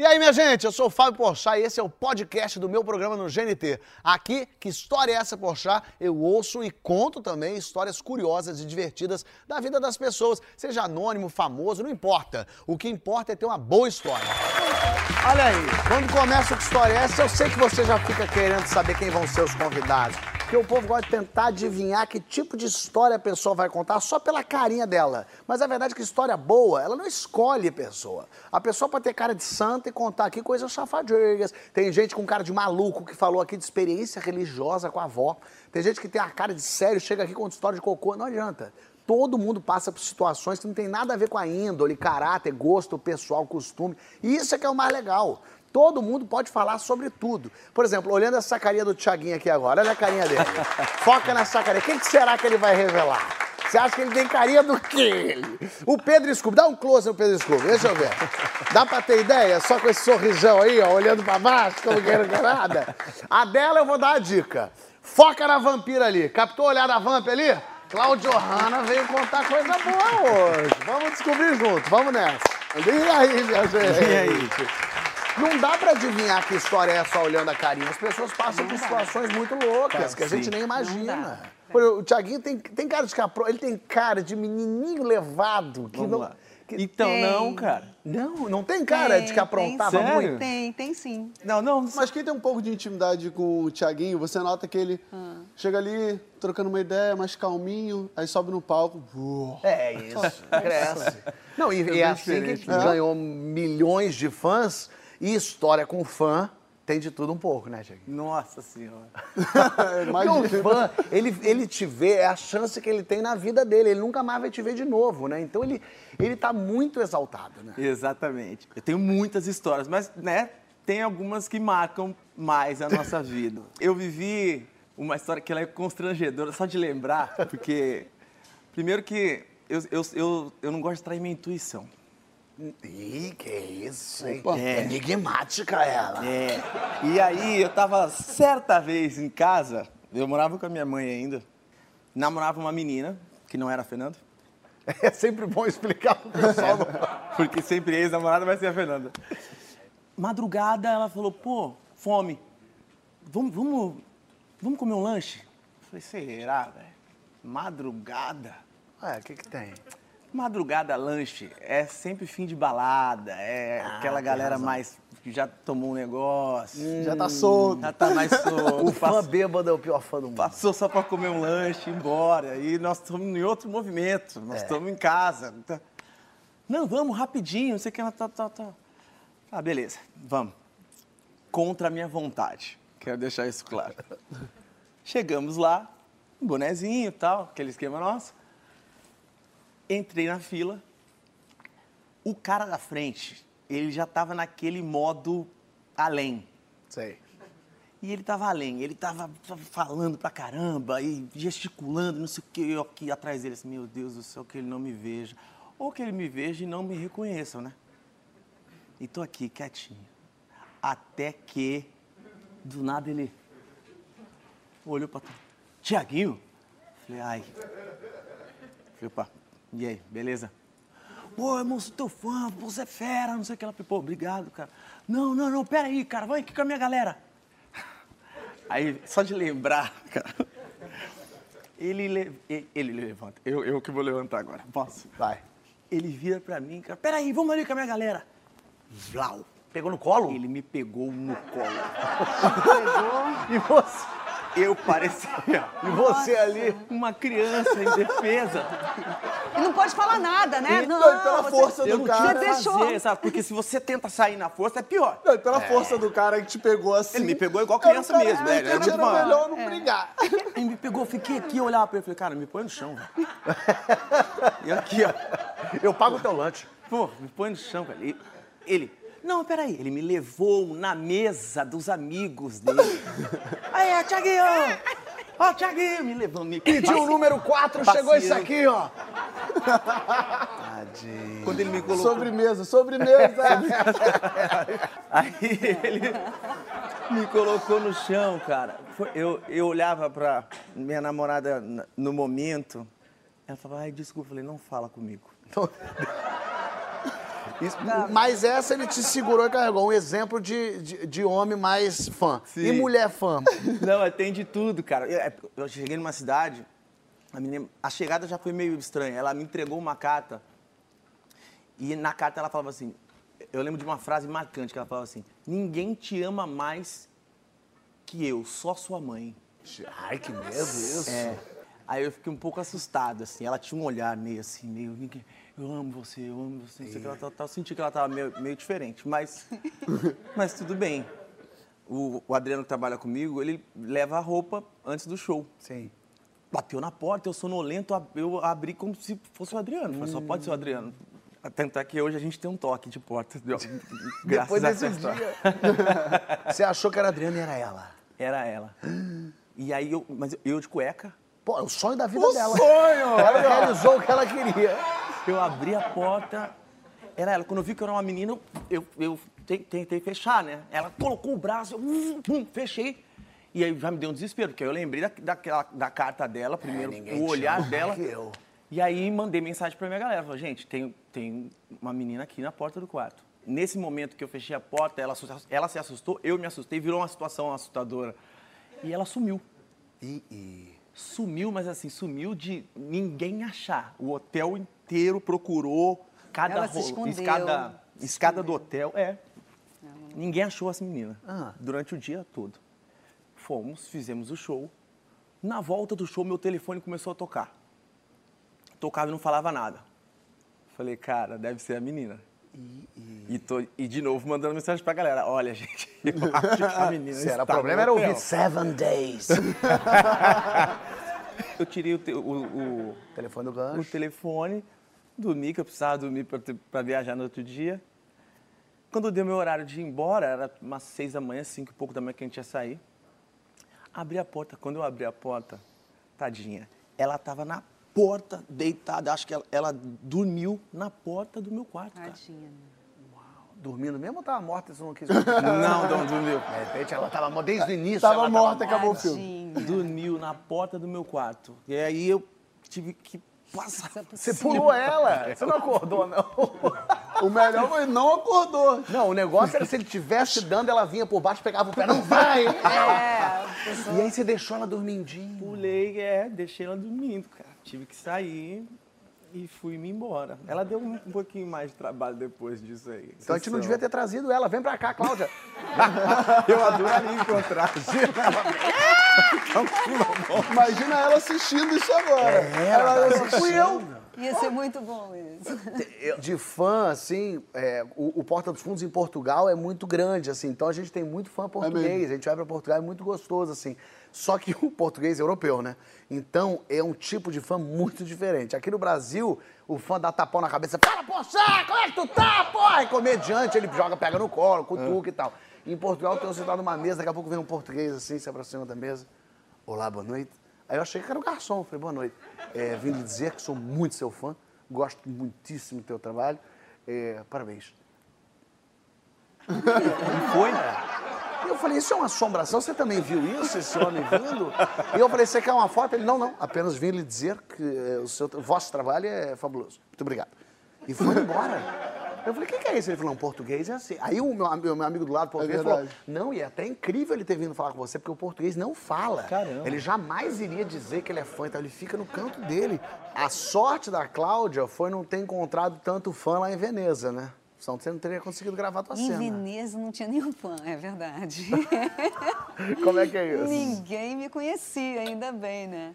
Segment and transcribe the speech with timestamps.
[0.00, 2.70] E aí, minha gente, eu sou o Fábio Porchat e esse é o podcast do
[2.70, 3.78] meu programa no GNT.
[4.02, 5.86] Aqui, que história é essa, Porchat?
[6.00, 11.28] Eu ouço e conto também histórias curiosas e divertidas da vida das pessoas, seja anônimo,
[11.28, 12.46] famoso, não importa.
[12.66, 14.26] O que importa é ter uma boa história.
[15.30, 18.66] Olha aí, quando começa com história é essa, eu sei que você já fica querendo
[18.68, 20.16] saber quem vão ser os convidados.
[20.50, 24.00] Porque o povo gosta de tentar adivinhar que tipo de história a pessoa vai contar
[24.00, 25.24] só pela carinha dela.
[25.46, 28.26] Mas a verdade é que história boa, ela não escolhe pessoa.
[28.50, 31.54] A pessoa pode ter cara de santa e contar aqui coisas safadinhas.
[31.72, 35.36] Tem gente com cara de maluco que falou aqui de experiência religiosa com a avó.
[35.70, 38.16] Tem gente que tem a cara de sério, chega aqui com história de cocô.
[38.16, 38.72] Não adianta.
[39.06, 42.52] Todo mundo passa por situações que não tem nada a ver com a índole, caráter,
[42.52, 43.96] gosto pessoal, costume.
[44.20, 45.42] E isso é que é o mais legal.
[45.72, 47.50] Todo mundo pode falar sobre tudo.
[47.72, 50.44] Por exemplo, olhando essa carinha do Thiaguinho aqui agora, olha a carinha dele.
[51.04, 51.82] Foca nessa carinha.
[51.82, 53.50] Quem que será que ele vai revelar?
[53.70, 55.40] Você acha que ele tem carinha do quê?
[55.86, 56.56] O Pedro Scooby.
[56.56, 58.10] Dá um close no Pedro Scooby, deixa eu ver.
[58.72, 59.60] Dá pra ter ideia?
[59.60, 62.96] Só com esse sorrisão aí, ó, olhando pra baixo, que não nada.
[63.28, 64.72] A dela eu vou dar a dica.
[65.00, 66.28] Foca na vampira ali.
[66.28, 67.56] Captou o olhar da vamp ali?
[67.88, 70.70] Cláudio Hanna veio contar coisa boa hoje.
[70.84, 72.38] Vamos descobrir junto, vamos nessa.
[72.76, 74.04] E aí, minha gente?
[74.04, 74.50] E aí?
[75.38, 77.88] Não dá pra adivinhar que história é só olhando a carinha.
[77.88, 81.40] As pessoas passam por situações muito loucas que a gente nem imagina.
[81.72, 85.88] O Thiaguinho tem, tem cara de capro, ele tem cara de menininho levado.
[85.92, 86.32] Que Vamos não, lá.
[86.66, 87.22] que- Então, Tem.
[87.22, 87.84] não, cara.
[88.04, 90.38] não, não tem cara Tem, de que aprontava tem, muito.
[90.40, 91.32] Tem, tem sim.
[91.44, 91.88] Não, não.
[91.94, 95.00] Mas quem tem um pouco de intimidade com o Thiaguinho, você nota que ele
[95.54, 99.00] chega ali, trocando uma ideia, mais calminho, aí sobe no palco.
[99.14, 99.60] uou.
[99.62, 100.18] É isso,
[100.50, 101.18] cresce.
[101.56, 102.78] Não, e, e é bem assim que né?
[102.82, 106.50] ganhou milhões de fãs e história com fã
[106.90, 108.16] tem de tudo um pouco, né, Thiaguinho?
[108.16, 109.10] Nossa senhora.
[110.10, 113.64] Porque o fã, ele, ele te vê, é a chance que ele tem na vida
[113.64, 113.90] dele.
[113.90, 115.40] Ele nunca mais vai te ver de novo, né?
[115.40, 115.80] Então ele,
[116.18, 117.74] ele tá muito exaltado, né?
[117.78, 118.68] Exatamente.
[118.74, 120.50] Eu tenho muitas histórias, mas, né,
[120.84, 123.62] tem algumas que marcam mais a nossa vida.
[123.80, 124.66] Eu vivi
[124.98, 128.08] uma história que ela é constrangedora, só de lembrar, porque,
[128.72, 131.88] primeiro que eu, eu, eu, eu não gosto de trair minha intuição.
[132.84, 134.40] Ih, que isso, hein?
[134.44, 134.58] Opa.
[134.58, 136.26] É enigmática ela.
[136.26, 136.60] É.
[137.04, 141.42] E aí, eu tava certa vez em casa, eu morava com a minha mãe ainda,
[142.14, 144.16] namorava uma menina, que não era a Fernanda,
[145.02, 146.78] É sempre bom explicar pro pessoal.
[147.36, 149.12] porque sempre ex-namorada vai ser a Fernanda.
[150.16, 152.38] Madrugada, ela falou, pô, fome,
[153.22, 154.02] vamos, vamos,
[154.60, 155.40] vamos comer um lanche?
[155.40, 156.86] Eu falei, será, velho?
[157.42, 158.54] Madrugada?
[159.02, 159.72] Ué, o que que tem?
[160.32, 164.64] Madrugada, lanche, é sempre fim de balada, é aquela tem galera razão.
[164.66, 167.82] mais que já tomou um negócio, Já tá solto.
[167.82, 168.86] já tá mais solto.
[168.88, 170.36] O fã bêbado é o pior fã do mundo.
[170.36, 172.56] Passou só pra comer um lanche ir embora.
[172.56, 174.38] E nós estamos em outro movimento.
[174.38, 174.42] É.
[174.42, 175.52] Nós estamos em casa.
[175.66, 175.80] Tá-
[176.68, 178.02] Não, vamos rapidinho, não sei o que.
[178.12, 178.68] Tá, tá, tá.
[179.52, 180.54] Ah, beleza, vamos.
[181.50, 182.78] Contra a minha vontade.
[183.00, 183.94] Quero deixar isso claro.
[185.04, 185.90] Chegamos lá,
[186.40, 188.32] um bonezinho e tal, aquele esquema nosso.
[189.90, 190.80] Entrei na fila.
[192.22, 195.48] O cara da frente, ele já tava naquele modo
[195.96, 196.46] além.
[196.88, 197.18] Sei.
[198.00, 199.28] E ele tava além, ele tava
[199.72, 203.84] falando pra caramba e gesticulando, não sei o que, eu aqui atrás dele, assim, meu
[203.86, 205.36] Deus do céu, que ele não me veja.
[205.76, 207.74] Ou que ele me veja e não me reconheçam, né?
[209.00, 210.06] E tô aqui, quietinho.
[210.80, 211.84] Até que,
[212.64, 213.30] do nada, ele
[214.86, 215.36] olhou pra trás.
[215.82, 216.40] Tiaguinho?
[217.06, 217.42] Falei, ai.
[217.42, 219.28] Falei, opa,
[219.72, 220.50] e aí, beleza?
[221.36, 223.64] Pô, irmão, sou teu fã, pô, você é fera, não sei o que.
[223.64, 224.68] Ela falou, pô, obrigado, cara.
[225.08, 227.16] Não, não, não, pera aí, cara, vai aqui com a minha galera.
[228.68, 230.32] Aí, só de lembrar, cara,
[231.78, 233.40] ele, le- ele, ele levanta.
[233.44, 235.08] Eu, eu que vou levantar agora, posso?
[235.18, 235.40] Vai.
[235.90, 238.24] Ele vira pra mim, cara, pera aí, vamos ali com a minha galera.
[238.90, 239.44] Vlau.
[239.72, 240.32] Pegou no colo?
[240.32, 241.64] Ele me pegou no colo.
[243.50, 244.06] E você,
[244.56, 245.30] Eu parecia
[245.84, 246.76] e você ali.
[246.90, 248.66] uma criança indefesa.
[249.56, 250.84] E não pode falar nada, né?
[250.86, 252.34] Não, e pela você- força do não cara.
[252.38, 252.78] que deixou.
[252.78, 253.20] fazer, sabe?
[253.22, 255.20] Porque se você tenta sair na força, é pior.
[255.24, 257.18] Não, e pela força do cara que te pegou assim.
[257.18, 258.68] Ele me pegou igual criança o cara- mesmo, velho.
[258.68, 258.78] Era,
[259.22, 260.14] melhor não brigar.
[260.56, 262.68] Ele me pegou, fiquei aqui, eu olhava pra ele e falei, cara, me põe no
[262.68, 263.28] chão, velho.
[264.64, 265.12] E aqui, ó.
[265.82, 266.66] Eu pago o teu lanche.
[266.88, 268.04] Pô, me põe no chão, velho.
[268.04, 268.16] E
[268.66, 268.92] ele,
[269.22, 269.76] não, peraí.
[269.78, 272.78] Ele me levou na mesa dos amigos dele.
[273.72, 274.44] Aí, ó, Thiaguinho!
[275.38, 276.04] Ó, Thiaguinho!
[276.04, 278.88] Me levando, me Pediu o número 4, chegou esse aqui, ó.
[279.64, 281.44] Tadinho.
[281.44, 282.12] Quando ele me colocou...
[282.12, 283.42] Sobremesa, sobremesa.
[285.10, 285.34] Aí
[285.82, 286.12] ele...
[287.10, 288.78] Me colocou no chão, cara.
[289.14, 290.44] Eu, eu olhava pra
[290.76, 292.86] minha namorada na- no momento,
[293.48, 294.26] ela falava, ai, desculpa.
[294.26, 295.28] Eu falei, não fala comigo.
[298.10, 299.88] Mas essa ele te segurou e carregou.
[299.88, 302.42] Um exemplo de, de, de homem mais fã.
[302.56, 302.72] E Sim.
[302.72, 303.42] mulher fã?
[303.80, 305.06] Não, atende tudo, cara.
[305.06, 306.64] Eu, é, eu cheguei numa cidade,
[307.32, 309.18] a, menina, a chegada já foi meio estranha.
[309.18, 310.42] Ela me entregou uma carta
[311.78, 312.94] e na carta ela falava assim,
[313.52, 317.08] eu lembro de uma frase marcante que ela falava assim, ninguém te ama mais
[318.04, 319.34] que eu, só sua mãe.
[319.98, 321.08] Ai, que medo isso.
[321.08, 321.38] É.
[321.86, 323.44] Aí eu fiquei um pouco assustado, assim.
[323.44, 325.10] Ela tinha um olhar meio assim, meio.
[325.60, 326.82] "Ninguém- Eu amo você, eu amo você.
[326.84, 329.06] não sei o que ela tava- tava- Eu senti que ela tava meio, meio diferente,
[329.06, 329.46] mas.
[330.36, 331.04] mas tudo bem.
[331.88, 335.44] O, o Adriano que trabalha comigo, ele leva a roupa antes do show.
[335.58, 335.90] Sim.
[336.52, 339.94] Bateu na porta, eu sonolento, eu abri como se fosse o Adriano.
[339.94, 340.92] Falei, só pode ser o Adriano.
[341.54, 343.40] Tentar que hoje a gente tem um toque de porta.
[343.44, 343.70] Graças
[344.24, 345.14] Depois desse dia.
[346.52, 347.90] Você achou que era Adriana e era ela?
[348.18, 348.74] Era ela.
[349.56, 350.04] E aí eu.
[350.08, 351.12] Mas eu de cueca.
[351.44, 352.54] Pô, é o sonho da vida O dela.
[352.56, 353.18] sonho!
[353.18, 354.76] Ela realizou o que ela queria.
[355.26, 356.50] Eu abri a porta,
[357.16, 357.44] era ela.
[357.44, 358.36] Quando eu vi que eu era uma menina,
[358.68, 360.60] eu, eu te- tentei fechar, né?
[360.70, 363.04] Ela colocou o braço, eu pum, pum, fechei.
[363.54, 366.56] E aí já me deu um desespero, porque eu lembrei da, daquela, da carta dela,
[366.56, 367.94] primeiro, ninguém o olhar dela.
[367.96, 368.30] eu.
[368.70, 371.50] E aí mandei mensagem pra minha galera, falei, gente, tem, tem
[371.82, 373.22] uma menina aqui na porta do quarto.
[373.44, 375.14] Nesse momento que eu fechei a porta, ela,
[375.48, 378.14] ela se assustou, eu me assustei, virou uma situação assustadora.
[378.84, 379.40] E ela sumiu.
[380.00, 383.94] E, e- Sumiu, mas assim, sumiu de ninguém achar.
[383.98, 384.68] O hotel inteiro
[385.20, 387.12] procurou cada Ela se ro- escondeu.
[387.12, 388.92] escada, escada do hotel.
[388.94, 389.16] É.
[390.14, 391.52] Ninguém achou essa menina Ah.
[391.60, 392.58] durante o dia todo.
[393.36, 394.68] Fomos, fizemos o show.
[395.42, 397.54] Na volta do show, meu telefone começou a tocar.
[398.78, 399.80] Tocava e não falava nada.
[400.76, 402.20] Falei, cara, deve ser a menina.
[403.28, 405.24] E, tô- e de novo mandando mensagem pra galera.
[405.26, 408.20] Olha, gente, eu acho que a menina Se era está o problema era hotel." ouvir
[408.20, 409.28] Seven Days.
[411.58, 412.42] Eu tirei o, te- o-
[412.90, 413.90] o- Telefone do o gancho.
[413.90, 414.64] telefone,
[415.20, 416.26] dormi, que eu precisava dormir
[416.70, 417.80] para viajar no outro dia.
[418.90, 421.94] Quando deu meu horário de ir embora, era umas seis da manhã, cinco e pouco
[421.94, 422.80] da manhã que a gente ia sair.
[423.94, 424.56] Abri a porta.
[424.56, 425.60] Quando eu abri a porta,
[426.18, 426.68] tadinha,
[426.98, 427.62] ela estava na
[427.94, 429.12] porta, deitada.
[429.12, 432.10] Acho que ela, ela dormiu na porta do meu quarto, cara.
[432.10, 432.50] Tadinha.
[433.56, 435.06] Dormindo mesmo ou tava morta você não quis?
[435.12, 436.40] Não, não dormiu.
[436.40, 438.00] De repente ela tava morta desde o início.
[438.00, 439.52] Tava ela morta, acabou o filme.
[439.52, 439.70] Tadinha.
[439.70, 441.54] Dormiu na porta do meu quarto.
[441.68, 442.26] E aí eu
[442.70, 443.20] tive que
[443.54, 443.90] passar.
[444.12, 445.34] Você pulou ela.
[445.34, 446.24] Você não acordou, não.
[447.22, 448.82] O melhor foi não acordou.
[448.88, 451.86] Não, o negócio era se ele tivesse dando, ela vinha por baixo, pegava o pé.
[451.86, 452.44] Não vai!
[453.70, 455.38] É, E aí você deixou ela dormindinho.
[455.38, 457.50] Pulei, é, deixei ela dormindo, cara.
[457.62, 458.66] Tive que sair
[459.32, 460.38] e fui me embora.
[460.46, 463.14] Ela deu um, pouquinho mais de trabalho depois disso aí.
[463.20, 464.48] Então a gente não devia ter trazido ela.
[464.48, 465.28] Vem pra cá, Cláudia.
[466.48, 467.72] Eu adoraria encontrar.
[470.50, 472.40] Imagina ela assistindo isso agora.
[472.56, 473.82] ela Fui eu.
[474.18, 476.20] ia ser muito bom isso.
[476.20, 480.48] De fã, assim, é, o, o Porta dos Fundos em Portugal é muito grande, assim.
[480.48, 482.10] Então a gente tem muito fã português.
[482.10, 483.76] a gente vai pra Portugal, é muito gostoso, assim.
[484.12, 485.76] Só que o português é europeu, né?
[486.10, 488.56] Então é um tipo de fã muito diferente.
[488.56, 490.78] Aqui no Brasil, o fã dá tapão na cabeça.
[490.84, 492.82] Fala, poxa, como é que tu tá, porra?
[492.82, 495.32] E comediante, ele joga, pega no colo, cutuca e tal.
[495.66, 498.28] Em Portugal, tem um sentado numa mesa, daqui a pouco vem um português assim, se
[498.28, 499.06] aproxima da mesa.
[499.64, 500.32] Olá, boa noite.
[500.68, 501.62] Aí eu achei que era o garçom.
[501.64, 502.14] Falei, boa noite.
[502.54, 504.34] É, vim lhe dizer que sou muito seu fã,
[504.70, 506.38] gosto muitíssimo do teu trabalho.
[506.86, 507.72] É, parabéns.
[509.48, 510.50] E foi?
[510.50, 512.60] E eu falei, isso é uma assombração?
[512.60, 514.52] Você também viu isso, esse homem vindo?
[514.96, 515.94] E eu falei, você quer uma foto?
[515.94, 519.36] Ele, não, não, apenas vim lhe dizer que eh, o, seu, o vosso trabalho é
[519.36, 519.80] fabuloso.
[519.88, 520.28] Muito obrigado.
[520.86, 522.00] E foi embora.
[522.26, 522.90] Eu falei, o que, que é isso?
[522.90, 523.96] Ele falou, não, português é assim.
[524.00, 525.96] Aí o meu, meu amigo do lado português falou, verdade.
[526.06, 528.74] não, e é até incrível ele ter vindo falar com você, porque o português não
[528.74, 529.22] fala.
[529.24, 529.66] Caramba.
[529.66, 532.80] Ele jamais iria dizer que ele é fã, então ele fica no canto dele.
[533.14, 537.32] A sorte da Cláudia foi não ter encontrado tanto fã lá em Veneza, né?
[537.60, 539.18] Senão você não teria conseguido gravar a tua Em cena.
[539.18, 541.46] Veneza não tinha nenhum fã, é verdade.
[542.82, 543.44] Como é que é isso?
[543.44, 545.94] Ninguém me conhecia, ainda bem, né?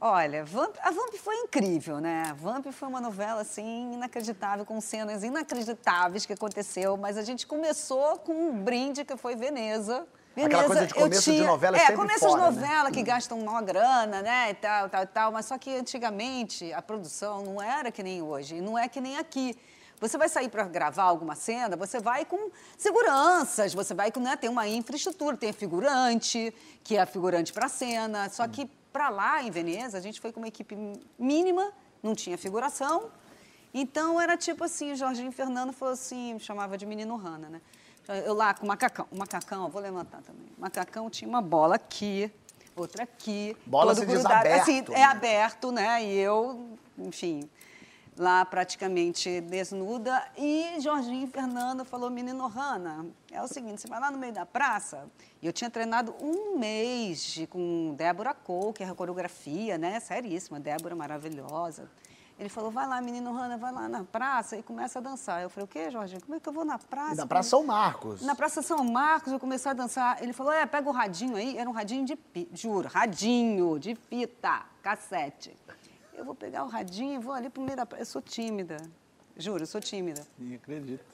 [0.00, 2.24] Olha, Vamp, a Vamp foi incrível, né?
[2.28, 7.46] A Vamp foi uma novela, assim, inacreditável, com cenas inacreditáveis que aconteceu, mas a gente
[7.46, 10.04] começou com um brinde que foi Veneza.
[10.36, 12.44] Veneza, Aquela coisa de começo de novela é É, sempre começo fora, de né?
[12.50, 16.82] novela que gastam uma grana, né, e tal, tal, tal, mas só que antigamente a
[16.82, 19.56] produção não era que nem hoje, não é que nem aqui.
[20.00, 24.36] Você vai sair para gravar alguma cena, você vai com seguranças, você vai com, né,
[24.36, 28.66] tem uma infraestrutura, tem a figurante, que é a figurante para a cena, só que
[28.92, 30.76] para lá em Veneza a gente foi com uma equipe
[31.18, 31.72] mínima,
[32.02, 33.10] não tinha figuração,
[33.72, 37.60] então era tipo assim, o Jorginho Fernando falou assim, chamava de menino Rana, né?
[38.26, 39.06] Eu lá com o macacão.
[39.10, 40.46] O macacão, vou levantar também.
[40.58, 42.30] O macacão tinha uma bola aqui,
[42.76, 43.56] outra aqui.
[43.64, 44.34] Bola todo se grudado.
[44.34, 45.00] aberto, Assim, né?
[45.00, 46.04] é aberto, né?
[46.04, 47.48] E eu, enfim,
[48.16, 50.24] lá praticamente desnuda.
[50.36, 54.46] E Jorginho Fernando falou, menino Hanna, é o seguinte, você vai lá no meio da
[54.46, 55.06] praça.
[55.42, 59.98] E eu tinha treinado um mês de- com Débora Cole, que é a coreografia, né?
[60.00, 61.90] Seríssima, Débora maravilhosa.
[62.36, 65.40] Ele falou, vai lá, menino Hanna, vai lá na praça e começa a dançar.
[65.42, 66.20] Eu falei, o quê, Jorginho?
[66.20, 67.14] Como é que eu vou na praça?
[67.14, 68.22] Na Praça São Marcos.
[68.22, 70.20] Na Praça São Marcos, eu comecei a dançar.
[70.20, 71.56] Ele falou: é, pega o radinho aí.
[71.56, 72.18] Era um radinho de.
[72.52, 75.56] Juro, radinho, de fita, cassete.
[76.16, 77.50] Eu vou pegar o radinho e vou ali
[77.84, 78.02] praça.
[78.02, 78.76] Eu sou tímida.
[79.36, 80.22] Juro, eu sou tímida.
[80.38, 81.04] Sim, acredito.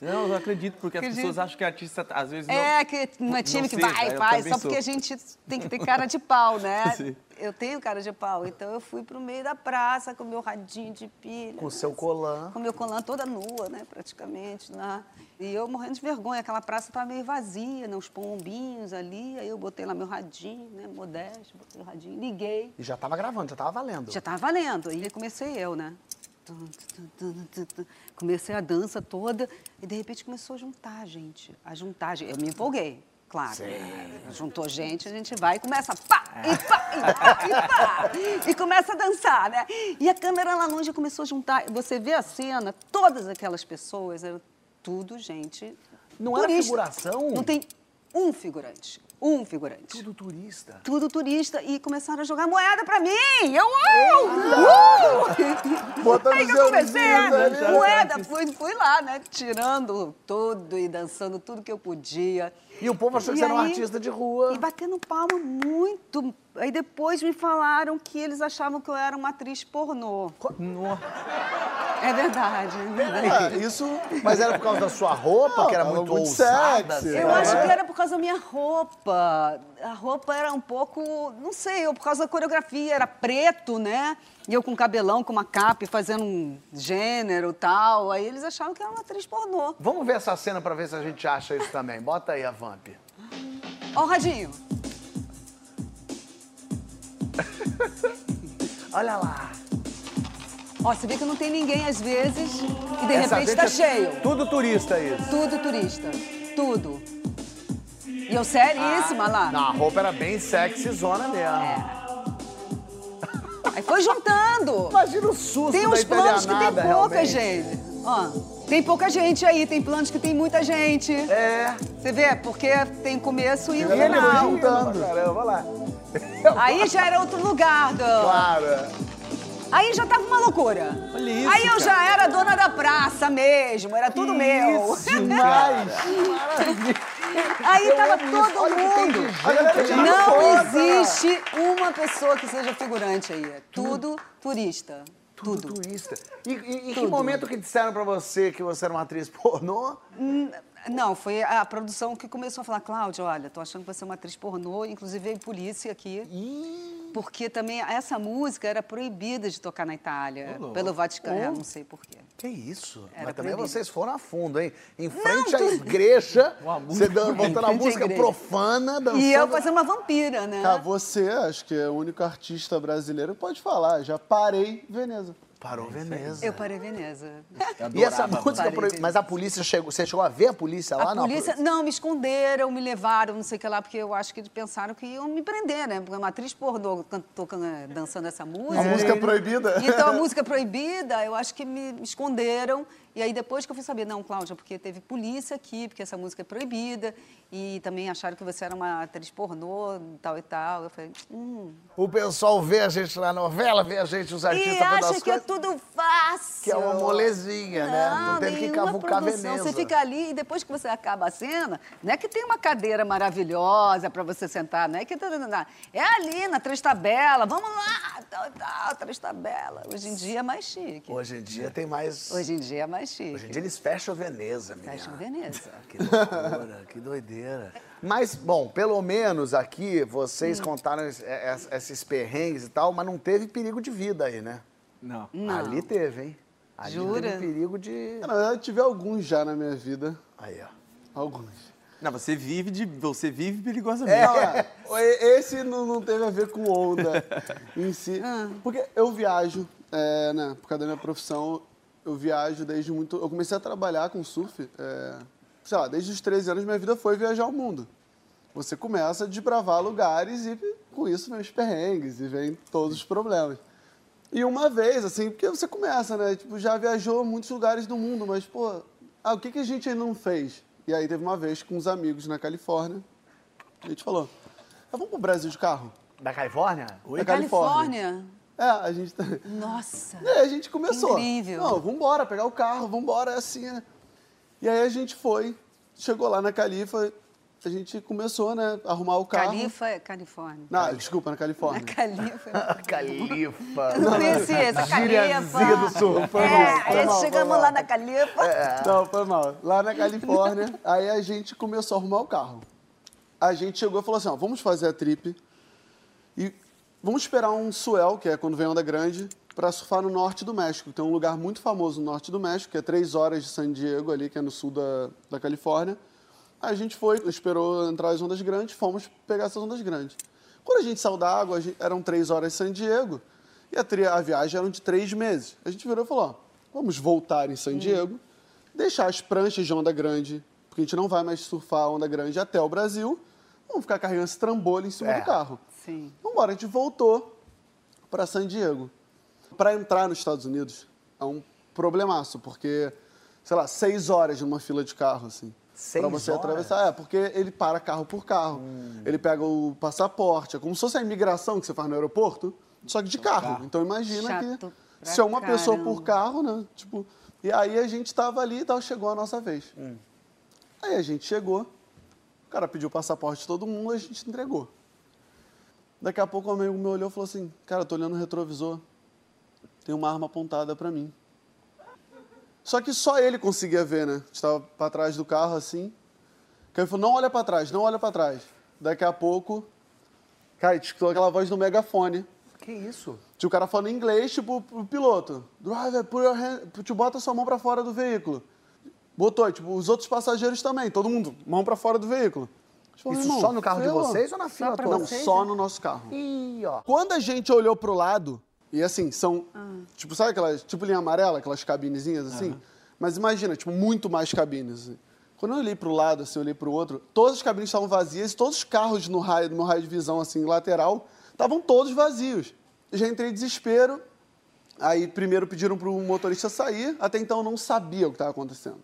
[0.00, 1.16] Não, eu acredito, porque as Acredito.
[1.20, 2.54] pessoas acham que artista, às vezes, não...
[2.54, 4.70] É, que não é time que seja, vai, faz, também só sou.
[4.70, 5.16] porque a gente
[5.46, 6.90] tem que ter cara de pau, né?
[6.96, 7.16] Sim.
[7.38, 10.92] Eu tenho cara de pau, então eu fui pro meio da praça com meu radinho
[10.92, 11.54] de pilha.
[11.54, 12.50] Com o seu colã.
[12.52, 15.02] Com meu colã toda nua, né, praticamente, lá.
[15.38, 19.48] E eu morrendo de vergonha, aquela praça estava meio vazia, né, uns pombinhos ali, aí
[19.48, 22.74] eu botei lá meu radinho, né, modesto, botei o radinho, liguei.
[22.78, 24.12] E já tava gravando, já tava valendo.
[24.12, 24.92] Já estava valendo.
[24.92, 25.94] E comecei eu, né?
[28.16, 29.48] Comecei a dança toda
[29.80, 31.56] e de repente começou a juntar gente.
[31.64, 32.30] A juntar gente.
[32.30, 33.62] Eu me empolguei, claro.
[33.62, 34.20] né?
[34.32, 38.50] Juntou gente, a gente vai e começa pá, e pá, e pá, e pá.
[38.50, 39.66] E começa a dançar, né?
[39.98, 41.64] E a câmera lá longe começou a juntar.
[41.70, 44.40] Você vê a cena, todas aquelas pessoas, era
[44.82, 45.76] tudo gente.
[46.18, 46.62] Não era turista.
[46.64, 47.30] figuração?
[47.30, 47.62] Não tem
[48.14, 49.00] um figurante.
[49.22, 50.80] Um figurante Tudo turista.
[50.82, 53.10] tudo turista e começaram a jogar moeda pra mim.
[53.52, 53.70] Eu, uh,
[56.00, 56.02] uh!
[56.02, 57.72] Botando Aí que eu comecei, ali.
[57.72, 59.20] moeda, fui, fui lá, né?
[59.30, 62.50] Tirando tudo e dançando tudo que eu podia.
[62.80, 64.52] E o povo achou que E você era um aí- artista de rua.
[64.54, 66.34] E batendo palma muito.
[66.56, 70.30] Aí depois me falaram que eles achavam que eu era uma atriz pornô.
[72.02, 73.28] É verdade, é verdade.
[73.54, 73.86] Ah, isso
[74.24, 76.94] Mas era por causa da sua roupa, que era muito, muito ousada?
[76.94, 77.10] sexy.
[77.10, 77.40] sei Eu lá.
[77.40, 79.60] acho que era por causa da minha roupa.
[79.82, 84.16] A roupa era um pouco, não sei, ou por causa da coreografia, era preto, né?
[84.50, 88.10] E eu com cabelão, com uma capa, fazendo um gênero e tal.
[88.10, 89.76] Aí eles achavam que era uma atriz pornô.
[89.78, 92.00] Vamos ver essa cena pra ver se a gente acha isso também.
[92.00, 92.88] Bota aí a Vamp.
[93.94, 94.50] Ó o radinho.
[98.92, 99.52] Olha lá.
[100.82, 103.68] Ó, você vê que não tem ninguém às vezes e de Essa repente tá é
[103.68, 104.20] cheio.
[104.20, 105.30] Tudo turista isso.
[105.30, 106.10] Tudo turista.
[106.56, 107.00] Tudo.
[108.04, 109.52] E eu seríssima lá.
[109.52, 111.56] Não, a roupa era bem sexy zona mesmo.
[111.56, 111.99] É.
[113.74, 114.88] Aí foi juntando.
[114.90, 117.26] Imagina o susto Tem uns planos que tem pouca realmente.
[117.26, 117.80] gente.
[118.04, 118.28] Ó,
[118.68, 121.12] tem pouca gente aí, tem planos que tem muita gente.
[121.12, 121.74] É.
[122.00, 122.34] Você vê?
[122.36, 122.70] Porque
[123.02, 124.40] tem começo e ele foi final.
[124.40, 125.00] juntando.
[125.00, 125.64] Caramba, lá.
[126.56, 128.22] Aí já era outro lugar, Dan.
[128.22, 128.66] Claro.
[129.72, 131.10] Aí já tava uma loucura.
[131.14, 131.80] Olha isso, Aí eu cara.
[131.80, 134.48] já era dona da praça mesmo, era tudo meu.
[134.48, 135.04] Tava amo isso.
[135.14, 136.94] todo Olha
[137.30, 140.04] o que tem de mundo.
[140.04, 143.44] Não existe uma pessoa que seja figurante aí.
[143.44, 145.04] É tudo turista.
[145.36, 145.74] Tudo Tudo.
[145.82, 146.14] turista.
[146.46, 147.08] E, e- e que Tudo.
[147.10, 149.96] momento que disseram pra você que você era uma atriz pornô?
[150.18, 150.50] Hum,
[150.88, 154.06] Não, foi a produção que começou a falar, Cláudia, olha, tô achando que você é
[154.06, 156.22] uma atriz pornô, inclusive veio polícia aqui.
[157.12, 161.38] Porque também essa música era proibida de tocar na Itália, pelo Vaticano.
[161.38, 162.18] É, não sei porquê.
[162.36, 163.08] Que isso?
[163.14, 163.68] Era Mas também proibido.
[163.68, 164.72] vocês foram a fundo, hein?
[164.98, 169.22] Em frente à igreja, você botando a música profana, dançando.
[169.22, 170.62] E eu fazendo uma vampira, né?
[170.64, 175.34] Ah, você, acho que é o único artista brasileiro, pode falar, já parei Veneza.
[175.60, 176.44] Parou Veneza.
[176.44, 177.44] Eu parei Veneza.
[177.94, 181.10] E essa música, Parei mas a polícia chegou, você chegou a ver a polícia lá?
[181.10, 184.14] A Não, polícia, não, me esconderam, me levaram, não sei o que lá, porque eu
[184.14, 186.00] acho que eles pensaram que iam me prender, né?
[186.00, 187.04] Porque uma atriz pornô
[187.90, 188.80] dançando essa música.
[188.80, 189.82] A música proibida.
[189.84, 192.86] Então, a música proibida, eu acho que me esconderam.
[193.14, 196.16] E aí, depois que eu fui saber, não, Cláudia, porque teve polícia aqui, porque essa
[196.16, 197.14] música é proibida.
[197.52, 200.84] E também acharam que você era uma atriz pornô, tal e tal.
[200.84, 201.74] Eu falei, hum.
[201.96, 205.30] O pessoal vê a gente na novela, vê a gente, os artistas E acha que
[205.30, 205.44] é coisas.
[205.44, 206.62] tudo fácil.
[206.62, 208.10] Que é uma molezinha, né?
[208.26, 209.20] Não teve que cavucar.
[209.20, 209.64] Veneza.
[209.64, 212.56] Você fica ali e depois que você acaba a cena, não é que tem uma
[212.56, 215.14] cadeira maravilhosa para você sentar, não é que...
[215.92, 219.82] É ali, na três tabela, vamos lá, tal, tal, três tabela.
[219.92, 221.10] Hoje em dia é mais chique.
[221.10, 222.30] Hoje em dia tem mais...
[222.30, 223.34] Hoje em dia é mais chique.
[223.34, 224.92] Hoje em dia eles fecham Veneza, menina.
[224.92, 225.70] Fecham Veneza.
[225.88, 227.72] Que loucura, que doideira.
[228.02, 230.64] Mas, bom, pelo menos aqui vocês Hum.
[230.64, 234.60] contaram es- es- esses perrengues e tal, mas não teve perigo de vida aí, né?
[235.02, 235.28] Não.
[235.32, 235.58] Não.
[235.58, 236.36] Ali teve, hein?
[236.78, 237.20] Ali Jura?
[237.20, 238.18] teve perigo de...
[238.20, 240.18] Na verdade, eu tive alguns já na minha vida.
[240.38, 241.20] Aí, ó.
[241.20, 241.70] Alguns.
[242.00, 242.86] Não, você vive de.
[242.86, 244.16] Você vive perigosamente.
[244.16, 247.22] É, e- esse não, não teve a ver com onda
[247.76, 248.22] em si.
[248.62, 251.60] Porque eu viajo, é, né, por causa da minha profissão,
[252.04, 253.16] eu viajo desde muito.
[253.16, 255.18] Eu comecei a trabalhar com surf é,
[255.64, 257.86] sei lá, desde os 13 anos minha vida foi viajar o mundo.
[258.54, 260.58] Você começa a desbravar lugares e
[260.92, 263.58] com isso vem os perrengues e vem todos os problemas.
[264.32, 266.36] E uma vez, assim, porque você começa, né?
[266.36, 268.82] Tipo, já viajou muitos lugares do mundo, mas, pô,
[269.22, 270.64] ah, o que, que a gente ainda não fez?
[270.86, 273.02] E aí teve uma vez com uns amigos na Califórnia,
[273.82, 274.28] a gente falou,
[274.92, 275.92] ah, vamos pro Brasil de carro?
[276.20, 276.86] Da Califórnia?
[277.16, 278.24] Da Califórnia.
[278.60, 279.14] É, a gente...
[279.14, 280.18] tá- Nossa.
[280.22, 281.18] E aí a gente começou.
[281.18, 281.62] Incrível.
[281.62, 283.82] Não, vambora, pegar o carro, vambora, é assim, né?
[284.60, 285.56] E aí a gente foi,
[285.94, 287.10] chegou lá na Califa,
[287.64, 289.46] a gente começou, né, a arrumar o carro.
[289.46, 290.66] Califa é Califórnia.
[290.70, 291.82] Não, desculpa, na Califórnia.
[291.82, 292.50] Califa.
[292.86, 293.92] Califa.
[293.94, 295.52] Eu não conhecia essa Gíriazinha do
[295.82, 295.98] Califa.
[295.98, 296.28] sul.
[296.28, 297.60] Foi É, mal, foi aí mal, foi chegamos mal.
[297.62, 298.42] lá na Califa.
[298.86, 299.56] Não, foi mal.
[299.62, 302.60] Lá na Califórnia, aí a gente começou a arrumar o carro.
[303.40, 305.34] A gente chegou e falou assim, ó, vamos fazer a trip
[306.36, 306.52] e
[307.02, 310.54] vamos esperar um swell, que é quando vem onda grande, para surfar no norte do
[310.54, 310.92] México.
[310.92, 313.72] Tem um lugar muito famoso no norte do México, que é três horas de San
[313.72, 315.98] Diego ali, que é no sul da, da Califórnia.
[316.62, 320.16] Aí a gente foi, esperou entrar as ondas grandes, fomos pegar essas ondas grandes.
[320.64, 323.20] Quando a gente saiu da água, gente- eram três horas de San Diego
[323.72, 325.56] e a, tri- a viagem era de três meses.
[325.64, 326.34] A gente virou e falou, ó,
[326.72, 328.20] vamos voltar em San Diego,
[328.74, 332.38] deixar as pranchas de onda grande, porque a gente não vai mais surfar onda grande
[332.38, 333.18] até o Brasil,
[333.66, 335.20] vamos ficar carregando esse trambolho em cima É.
[335.20, 335.58] do carro.
[335.84, 336.12] Sim.
[336.40, 337.38] Embora, a gente voltou
[338.10, 338.90] para San Diego.
[339.58, 340.86] Para entrar nos Estados Unidos
[341.20, 341.42] é um
[341.74, 342.90] problemaço, porque,
[343.44, 345.54] sei lá, seis horas numa fila de carro, assim.
[345.74, 346.42] Seis Para você horas?
[346.42, 346.88] atravessar.
[346.88, 348.62] É, porque ele para carro por carro.
[349.04, 350.56] Ele pega o passaporte.
[350.56, 352.54] É como se fosse a imigração que você faz no aeroporto,
[352.86, 353.62] só que de carro.
[353.66, 356.02] Então imagina Chato que pra se é uma pessoa por caramba.
[356.04, 356.66] carro, né?
[356.74, 357.06] Tipo,
[357.44, 359.74] e aí a gente tava ali e tal, chegou a nossa vez.
[360.80, 361.66] Aí a gente chegou,
[362.46, 364.79] o cara pediu o passaporte de todo mundo, a gente entregou.
[366.00, 368.18] Daqui a pouco o amigo meu olhou e falou assim, cara, eu tô olhando no
[368.18, 368.80] retrovisor,
[369.84, 371.12] tem uma arma apontada pra mim.
[372.64, 374.22] Só que só ele conseguia ver, né?
[374.32, 375.92] Estava para trás do carro assim.
[376.72, 378.42] Que ele falou, não olha para trás, não olha para trás.
[378.80, 379.64] Daqui a pouco,
[380.58, 382.24] cara, escutou aquela voz do megafone.
[382.58, 383.18] Que isso?
[383.36, 385.44] Tinha o cara falando em inglês, tipo, pro piloto.
[385.58, 388.42] Driver, put your hand, tu bota sua mão pra fora do veículo.
[389.16, 392.48] Botou, tipo, os outros passageiros também, todo mundo, mão pra fora do veículo.
[393.02, 394.88] Falou, Isso "Irmão, só no carro de ferrou." vocês ou na fila toda?
[394.88, 395.48] Não, vocês, só né?
[395.48, 396.12] no nosso carro.
[396.12, 396.82] Ih, ó.
[396.82, 398.40] Quando a gente olhou pro lado,
[398.72, 399.46] e assim, são,
[399.96, 402.54] tipo, sabe aquelas, tipo linha amarela, aquelas cabinezinhas assim?
[402.98, 404.90] Mas imagina, tipo, muito mais cabines.
[405.38, 408.32] Quando eu olhei pro lado, assim, eu olhei pro outro, todas as cabines estavam vazias,
[408.32, 411.92] e todos os carros no raio, no meu raio de visão, assim, lateral, estavam todos
[411.92, 412.54] vazios.
[412.92, 414.02] Já entrei em desespero,
[414.78, 418.82] aí primeiro pediram pro motorista sair, até então eu não sabia o que estava acontecendo.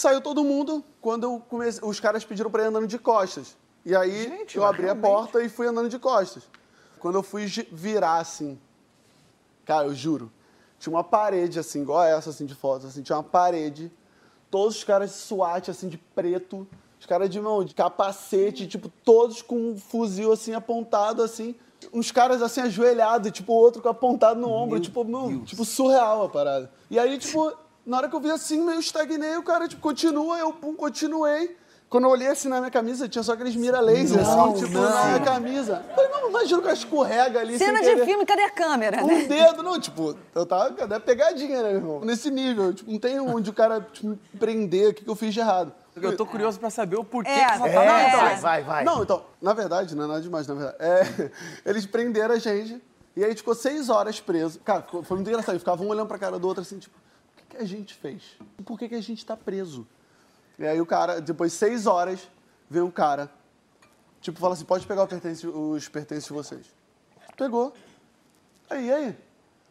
[0.00, 3.54] Saiu todo mundo, quando eu comecei, os caras pediram para ir andando de costas.
[3.84, 5.02] E aí Gente, eu abri a realmente.
[5.02, 6.42] porta e fui andando de costas.
[6.98, 8.58] Quando eu fui virar assim,
[9.66, 10.32] cara, eu juro,
[10.78, 13.92] tinha uma parede assim, igual essa assim de foto, assim, tinha uma parede,
[14.50, 16.66] todos os caras de SWAT assim de preto,
[16.98, 21.54] os caras de mão de capacete, tipo todos com um fuzil assim apontado assim,
[21.92, 26.24] uns caras assim ajoelhados, tipo o outro com apontado no ombro, tipo, meu, tipo surreal
[26.24, 26.70] a parada.
[26.90, 27.52] E aí tipo,
[27.86, 31.56] na hora que eu vi assim, meio estagnei, o cara tipo continua, eu pum, continuei.
[31.88, 34.74] Quando eu olhei assim na minha camisa, tinha só aqueles mira laser, Não, assim, tipo,
[34.78, 34.82] não.
[34.94, 35.84] na minha camisa.
[35.92, 38.04] Falei, não, imagina o cara escorrega ali Cena sem de querer.
[38.06, 39.24] filme, cadê a câmera, Um né?
[39.24, 42.00] dedo, não, tipo, eu tava, cadê a pegadinha, né, meu irmão?
[42.04, 45.16] Nesse nível, tipo, não tem onde o cara tipo, me prender, o que, que eu
[45.16, 45.72] fiz de errado.
[46.00, 48.36] Eu tô curioso pra saber o porquê É, que só É, tava É.
[48.36, 48.84] vai, vai.
[48.84, 50.76] Não, então, na verdade, não é nada demais, na verdade.
[50.78, 51.30] É,
[51.68, 52.80] eles prenderam a gente
[53.16, 54.60] e aí a gente ficou seis horas preso.
[54.60, 55.50] Cara, foi muito engraçado.
[55.54, 56.96] Eles ficavam um olhando pra cara do outro assim, tipo,
[57.50, 58.22] que, que a gente fez?
[58.64, 59.86] Por que, que a gente tá preso?
[60.58, 62.20] E aí o cara, depois de seis horas,
[62.68, 63.30] veio um cara,
[64.20, 66.66] tipo, fala assim, pode pegar pertence- os pertences de vocês.
[67.36, 67.72] Pegou.
[68.68, 69.16] Aí, aí?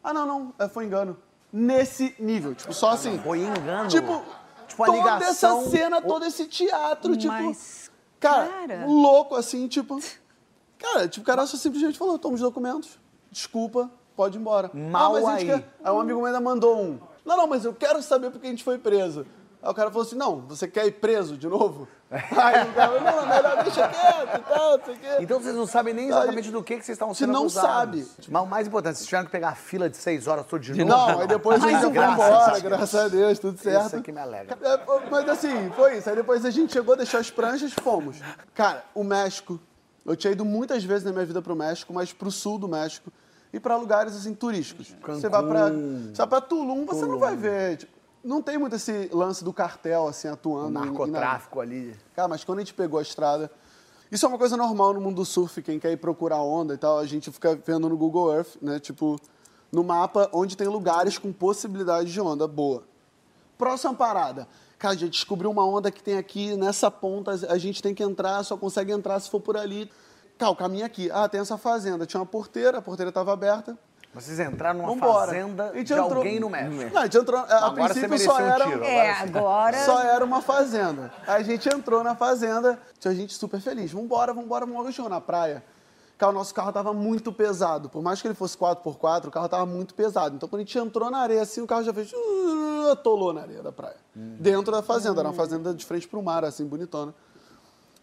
[0.02, 1.16] Ah, não, não, é, foi engano.
[1.52, 3.18] Nesse nível, tipo, só assim.
[3.18, 3.88] Foi engano.
[3.88, 4.22] Tipo,
[4.68, 7.32] Tipo, toda ligação- essa cena, todo esse teatro, tipo.
[7.32, 7.90] Mas,
[8.20, 8.86] Cara, cara.
[8.86, 9.98] louco assim, tipo.
[10.78, 12.96] Cara, tipo, o cara só simplesmente falou: toma os documentos,
[13.32, 14.70] desculpa, pode ir embora.
[14.72, 15.60] Mal ah, mas a gente aí.
[15.60, 17.00] quer- Aí um amigo meu ainda mandou um.
[17.24, 19.26] Não, não, mas eu quero saber por que a gente foi preso.
[19.62, 21.86] Aí o cara falou assim: não, você quer ir preso de novo?
[22.10, 25.06] Aí o cara falou: não, melhor deixa quieto e tal, não sei o quê.
[25.20, 28.06] Então vocês não sabem nem exatamente do que, que vocês estavam Se sendo não acusados.
[28.06, 28.28] sabe.
[28.30, 30.72] Mas o mais importante, vocês tiveram que pegar a fila de seis horas todo de
[30.82, 30.88] novo?
[31.12, 33.86] Não, aí depois a Mais gente foi embora, a graças a Deus, tudo certo.
[33.88, 34.58] Isso aqui me alegra.
[34.62, 34.80] É,
[35.10, 36.08] mas assim, foi isso.
[36.08, 38.16] Aí depois a gente chegou, deixou as pranchas e fomos.
[38.54, 39.60] Cara, o México.
[40.06, 43.12] Eu tinha ido muitas vezes na minha vida pro México, mas pro sul do México
[43.52, 44.94] e pra lugares assim turísticos.
[45.06, 47.78] Você vai pra, você vai pra Tulum, você não vai ver.
[47.78, 50.68] tipo, não tem muito esse lance do cartel assim atuando.
[50.68, 51.96] O narcotráfico ali.
[52.14, 53.50] Cara, mas quando a gente pegou a estrada.
[54.10, 56.76] Isso é uma coisa normal no mundo do surf, quem quer ir procurar onda e
[56.76, 58.80] tal, a gente fica vendo no Google Earth, né?
[58.80, 59.16] Tipo,
[59.70, 62.82] no mapa onde tem lugares com possibilidade de onda boa.
[63.56, 64.48] Próxima parada.
[64.78, 68.02] Cara, a gente descobriu uma onda que tem aqui nessa ponta, a gente tem que
[68.02, 69.88] entrar, só consegue entrar se for por ali.
[70.40, 71.10] Cara, o caminho é aqui.
[71.12, 72.06] Ah, tem essa fazenda.
[72.06, 73.76] Tinha uma porteira, a porteira estava aberta.
[74.14, 75.26] Vocês entraram numa Vambora.
[75.26, 76.92] fazenda A gente de entrou- alguém no México.
[76.94, 77.38] Não, a gente entrou.
[77.40, 78.64] A Agora princípio só mereceu um era.
[78.64, 78.82] tiro.
[78.84, 79.36] É, Agora sim.
[79.38, 79.84] agora.
[79.84, 81.12] Só era uma fazenda.
[81.26, 83.92] Aí a gente entrou na fazenda, tinha gente super feliz.
[83.92, 84.90] Vambora, vambora, vambora.
[84.90, 85.62] Chegou na praia.
[86.18, 87.88] Cara, o nosso carro tava muito pesado.
[87.90, 90.34] Por mais que ele fosse 4x4, o carro tava muito pesado.
[90.36, 92.12] Então, quando a gente entrou na areia assim, o carro já fez...
[92.12, 93.96] uh, Atolou na areia da praia.
[94.14, 95.20] Dentro da fazenda.
[95.20, 97.14] Era uma fazenda de frente pro mar, assim, bonitona.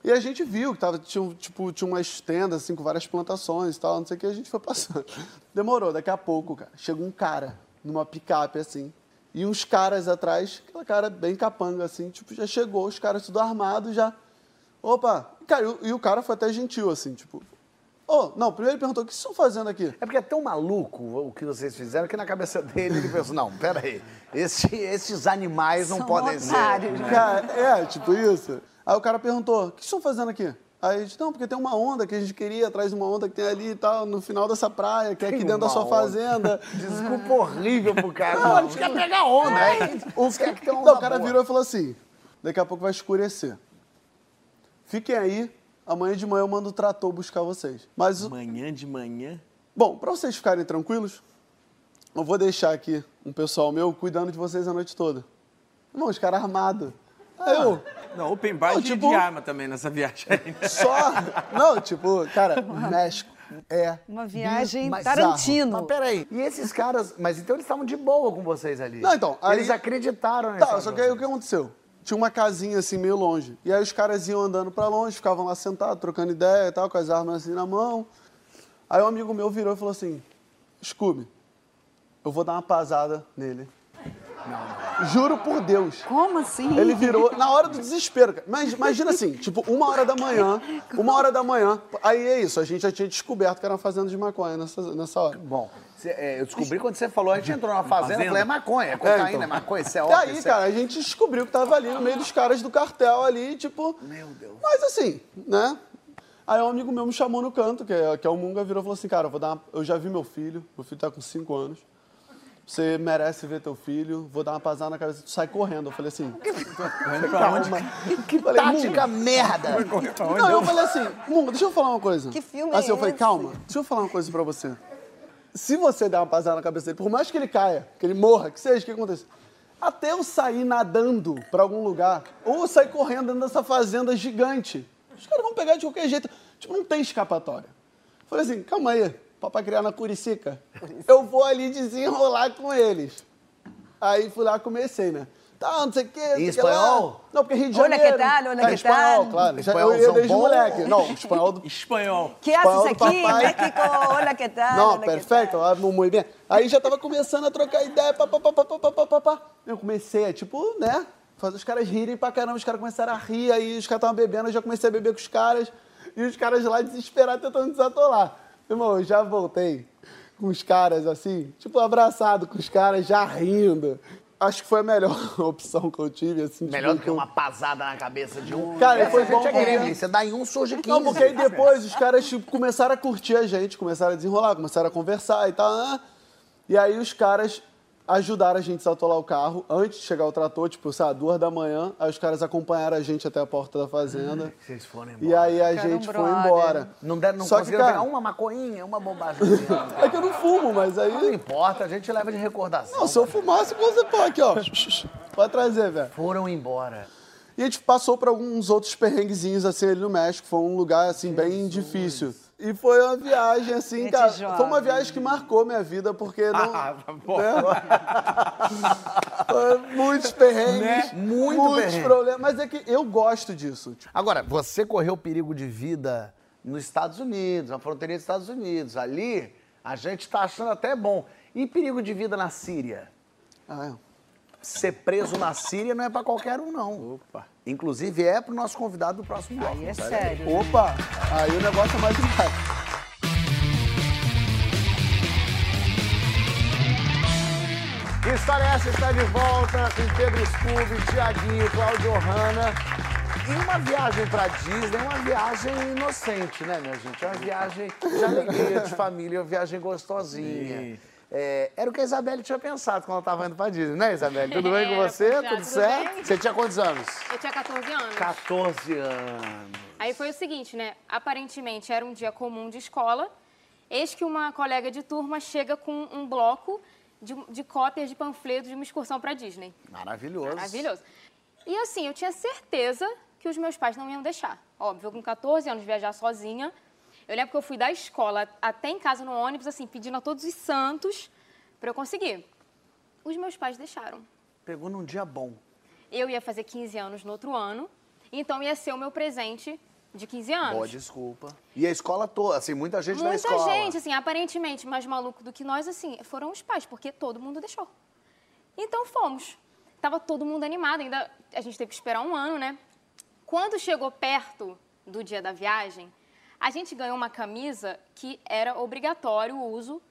[0.03, 3.75] E a gente viu que tava, tinha, tipo, tinha umas tendas, assim, com várias plantações
[3.75, 5.05] e tal, não sei o que, a gente foi passando.
[5.53, 8.93] Demorou, daqui a pouco, cara, chegou um cara numa picape, assim,
[9.33, 13.39] e uns caras atrás, aquela cara bem capanga, assim, tipo, já chegou, os caras tudo
[13.39, 14.13] armados, já...
[14.81, 15.31] Opa!
[15.45, 17.41] Cara, e o, e o cara foi até gentil, assim, tipo...
[18.07, 19.93] Ô, não, primeiro ele perguntou, o que vocês estão fazendo aqui?
[19.99, 23.36] É porque é tão maluco o que vocês fizeram que na cabeça dele ele pensou,
[23.36, 24.01] não, peraí,
[24.33, 27.03] esse, esses animais não São podem otários, ser.
[27.03, 27.10] né?
[27.10, 28.62] Cara, é, tipo isso.
[28.88, 30.56] Aí o cara perguntou, o que estão fazendo aqui?
[30.82, 33.06] Aí a gente, não, porque tem uma onda que a gente queria, atrás de uma
[33.06, 35.67] onda que tem ali e tal, no final dessa praia, que é aqui dentro da
[35.67, 35.89] sua onda.
[35.89, 36.62] fazenda.
[36.73, 38.39] Desculpa horrível pro cara.
[38.39, 39.50] Não, a gente quer pegar onda.
[39.52, 40.02] né?
[40.15, 41.28] Os caras que tem onda o cara boa.
[41.28, 41.95] virou e falou assim,
[42.41, 43.58] daqui a pouco vai escurecer.
[44.86, 45.52] Fiquem aí,
[45.86, 47.89] amanhã de manhã eu mando o trator buscar vocês.
[47.93, 49.38] Mas, o- Manhã de manhã.
[49.76, 51.21] bom, pra vocês ficarem tranquilos,
[52.15, 55.26] eu vou deixar aqui um pessoal meu cuidando de vocês a noite toda.
[55.93, 56.93] Irmão, os caras armados.
[57.39, 57.82] Aí eu...
[58.15, 60.67] Não, open bar Não, de, tipo- de arma também nessa viagem né?
[60.67, 61.12] Só.
[61.54, 63.30] Não, tipo, cara, México
[63.70, 63.98] é.
[64.08, 65.04] Uma viagem bizarro.
[65.04, 65.72] Tarantino.
[65.78, 69.00] Mas peraí, e esses caras, mas então eles estavam de boa com vocês ali?
[69.00, 71.72] Não, então, aí- Eles acreditaram nessa Tá, só que aí o que aconteceu?
[72.04, 73.58] Tinha uma casinha assim meio longe.
[73.65, 76.89] E aí os caras iam andando pra longe, ficavam lá sentados, trocando ideia e tal,
[76.89, 78.08] com as armas assim na mão.
[78.89, 80.22] Aí um amigo meu virou e falou assim:
[80.84, 81.28] Scooby,
[82.24, 83.67] eu vou dar uma pasada nele.
[85.12, 86.01] Juro por Deus.
[86.03, 86.77] Como assim?
[86.77, 88.33] Ele virou na hora do desespero.
[88.33, 88.45] cara.
[88.47, 90.62] Mas imagina assim, tipo, uma hora da manhã,
[90.93, 91.79] uma hora da manhã.
[92.01, 94.81] Aí é isso, a gente já tinha descoberto que era uma fazenda de maconha nessa,
[94.95, 95.38] nessa hora.
[95.38, 98.25] Bom, cê- é, eu descobri quando você falou, a gente entrou numa fazenda, fazenda?
[98.29, 99.43] falei, é maconha, é cocaína, É, então.
[99.43, 100.17] é maconha, isso é E óbvio.
[100.17, 102.69] aí, isso é- cara, a gente descobriu que tava ali no meio dos caras do
[102.69, 103.95] cartel ali, tipo.
[104.01, 104.53] Meu Deus.
[104.63, 105.77] Mas assim, né?
[106.47, 108.81] Aí um amigo meu me chamou no canto, que é, que é o Munga, virou
[108.81, 110.99] e falou assim, cara, eu, vou dar uma- eu já vi meu filho, meu filho
[110.99, 111.79] tá com 5 anos.
[112.67, 115.88] Você merece ver teu filho, vou dar uma pasada na cabeça, tu sai correndo.
[115.88, 116.34] Eu falei assim.
[117.32, 117.62] Calma.
[118.27, 119.69] Que Falei, tática merda!
[120.38, 122.30] Não, eu falei assim, Munga, deixa eu falar uma coisa.
[122.30, 123.19] Que filme é Assim, eu falei, esse?
[123.19, 124.75] calma, deixa eu falar uma coisa pra você.
[125.56, 128.13] Se você der uma pasada na cabeça dele, por mais que ele caia, que ele
[128.13, 129.25] morra, que seja, o que aconteça?
[129.80, 134.86] Até eu sair nadando pra algum lugar, ou eu sair correndo dentro dessa fazenda gigante,
[135.17, 136.30] os caras vão pegar de qualquer jeito.
[136.60, 137.69] Tipo, não tem escapatória.
[138.27, 140.62] Falei assim, calma aí, papai criar na Curicica.
[141.08, 143.26] Eu vou ali desenrolar com eles.
[144.00, 145.28] Aí fui lá, comecei, né?
[145.60, 146.19] Tá, não sei o quê.
[146.38, 147.21] Em espanhol?
[147.34, 148.04] Não, porque Rio de Janeiro.
[148.04, 149.60] Olha que tal, olha é, que espanhol, claro.
[149.60, 150.39] Espanhol, eu ia desde bom.
[150.41, 150.82] moleque.
[150.84, 151.65] Não, espanhol do...
[151.67, 152.36] Espanhol.
[152.39, 153.62] Que é haces aqui, México?
[154.10, 154.78] Olha que tal.
[154.78, 155.58] Não, perfeito,
[155.91, 156.26] muito bem.
[156.47, 159.41] Aí já tava começando a trocar ideia, papapá.
[159.65, 161.08] Eu comecei, tipo, né?
[161.38, 162.58] Fazer os caras rirem pra caramba.
[162.58, 165.12] Os caras começaram a rir, aí os caras estavam bebendo, eu já comecei a beber
[165.12, 165.71] com os caras.
[166.15, 168.46] E os caras lá desesperados tentando desatolar.
[168.69, 169.86] Irmão, eu já voltei
[170.39, 173.99] com os caras assim, tipo, abraçado com os caras, já rindo.
[174.39, 176.65] Acho que foi a melhor opção que eu tive, assim.
[176.65, 178.77] Melhor do tipo, que uma pasada na cabeça de um.
[178.77, 180.88] Cara, Essa foi gente bom é gremlin, você dá em um, surge 15.
[180.89, 184.56] Não, porque aí depois os caras tipo, começaram a curtir a gente, começaram a desenrolar,
[184.56, 185.75] começaram a conversar e tal.
[185.75, 185.99] né?
[186.69, 187.63] E aí os caras
[188.08, 191.39] ajudaram a gente a desatolar o carro antes de chegar o trator, tipo, sabe, duas
[191.39, 191.91] da manhã.
[192.00, 194.54] Aí os caras acompanharam a gente até a porta da fazenda.
[194.65, 195.41] Vocês foram E embora.
[195.41, 196.89] aí a Ficaram gente foi embora.
[197.02, 199.41] Não, deram, não Só que, conseguiram cara, pegar uma maconhinha, uma bobagem.
[200.02, 201.12] É que eu não fumo, mas aí.
[201.12, 203.00] Não importa, a gente leva de recordação.
[203.00, 204.56] Não, se eu fumasse, você pode aqui, ó.
[205.36, 206.10] Pode trazer, velho.
[206.12, 207.06] Foram embora.
[207.56, 210.48] E a gente passou por alguns outros perrenguezinhos assim ali no México.
[210.48, 212.34] Foi um lugar assim bem difícil.
[212.60, 214.30] E foi uma viagem assim, Gente cara.
[214.30, 214.58] jovem.
[214.58, 216.76] Foi uma viagem que marcou minha vida porque não.
[216.76, 217.38] Ah, pô.
[217.38, 217.54] né?
[219.48, 221.12] Foi muitos perrengues, Né?
[221.13, 222.04] Muito muitos perrengue.
[222.04, 222.41] problemas.
[222.41, 223.93] Mas é que eu gosto disso.
[223.96, 228.98] Tipo, Agora, você correu perigo de vida nos Estados Unidos, na fronteira dos Estados Unidos.
[228.98, 231.26] Ali, a gente tá achando até bom.
[231.54, 233.10] E perigo de vida na Síria?
[233.70, 233.93] ah,
[234.67, 237.15] Ser preso na Síria não é pra qualquer um, não.
[237.15, 237.45] Opa.
[237.65, 239.77] Inclusive, é pro nosso convidado do próximo bloco.
[239.77, 240.49] Aí é Pera sério.
[240.49, 240.60] é.
[240.60, 240.95] Opa!
[241.32, 242.17] Aí o negócio é mais.
[248.23, 248.89] Que história é essa?
[248.89, 252.73] Está de volta com Pedro Scooby, Tiaguinho, Cláudio Hanna.
[253.47, 257.23] E uma viagem pra Disney é uma viagem inocente, né, minha gente?
[257.23, 260.99] É uma viagem de alegria, de família, uma viagem gostosinha.
[261.30, 264.13] É, era o que a Isabelle tinha pensado quando ela estava indo pra Disney, né,
[264.13, 264.52] Isabelle?
[264.54, 265.32] Tudo bem com Era, você?
[265.32, 266.13] Tudo tudo certo?
[266.16, 266.24] bem?
[266.24, 267.08] Você tinha quantos anos?
[267.32, 268.16] Eu tinha 14 anos.
[268.16, 269.72] 14 anos.
[270.00, 270.96] Aí foi o seguinte, né?
[271.10, 273.30] Aparentemente era um dia comum de escola.
[273.90, 276.82] Eis que uma colega de turma chega com um bloco
[277.22, 279.74] de, de cópias de panfletos de uma excursão para Disney.
[279.90, 280.56] Maravilhoso.
[280.56, 281.02] Maravilhoso.
[281.66, 283.06] E assim, eu tinha certeza
[283.40, 284.62] que os meus pais não iam deixar.
[284.80, 286.72] Óbvio, eu com 14 anos viajar sozinha.
[287.28, 290.22] Eu lembro que eu fui da escola até em casa no ônibus, assim, pedindo a
[290.22, 291.30] todos os santos
[291.80, 292.46] para eu conseguir.
[293.24, 294.26] Os meus pais deixaram.
[294.63, 295.54] Pegou num dia bom.
[296.10, 297.90] Eu ia fazer 15 anos no outro ano,
[298.32, 299.78] então ia ser o meu presente
[300.13, 300.74] de 15 anos.
[300.74, 301.56] Boa desculpa.
[301.76, 303.74] E a escola toda, assim, muita gente na Muita escola.
[303.74, 307.60] gente, assim, aparentemente mais maluco do que nós, assim, foram os pais, porque todo mundo
[307.60, 307.88] deixou.
[308.78, 309.58] Então fomos.
[310.00, 312.78] Tava todo mundo animado, ainda a gente teve que esperar um ano, né?
[313.46, 316.12] Quando chegou perto do dia da viagem,
[316.60, 320.02] a gente ganhou uma camisa que era obrigatório o uso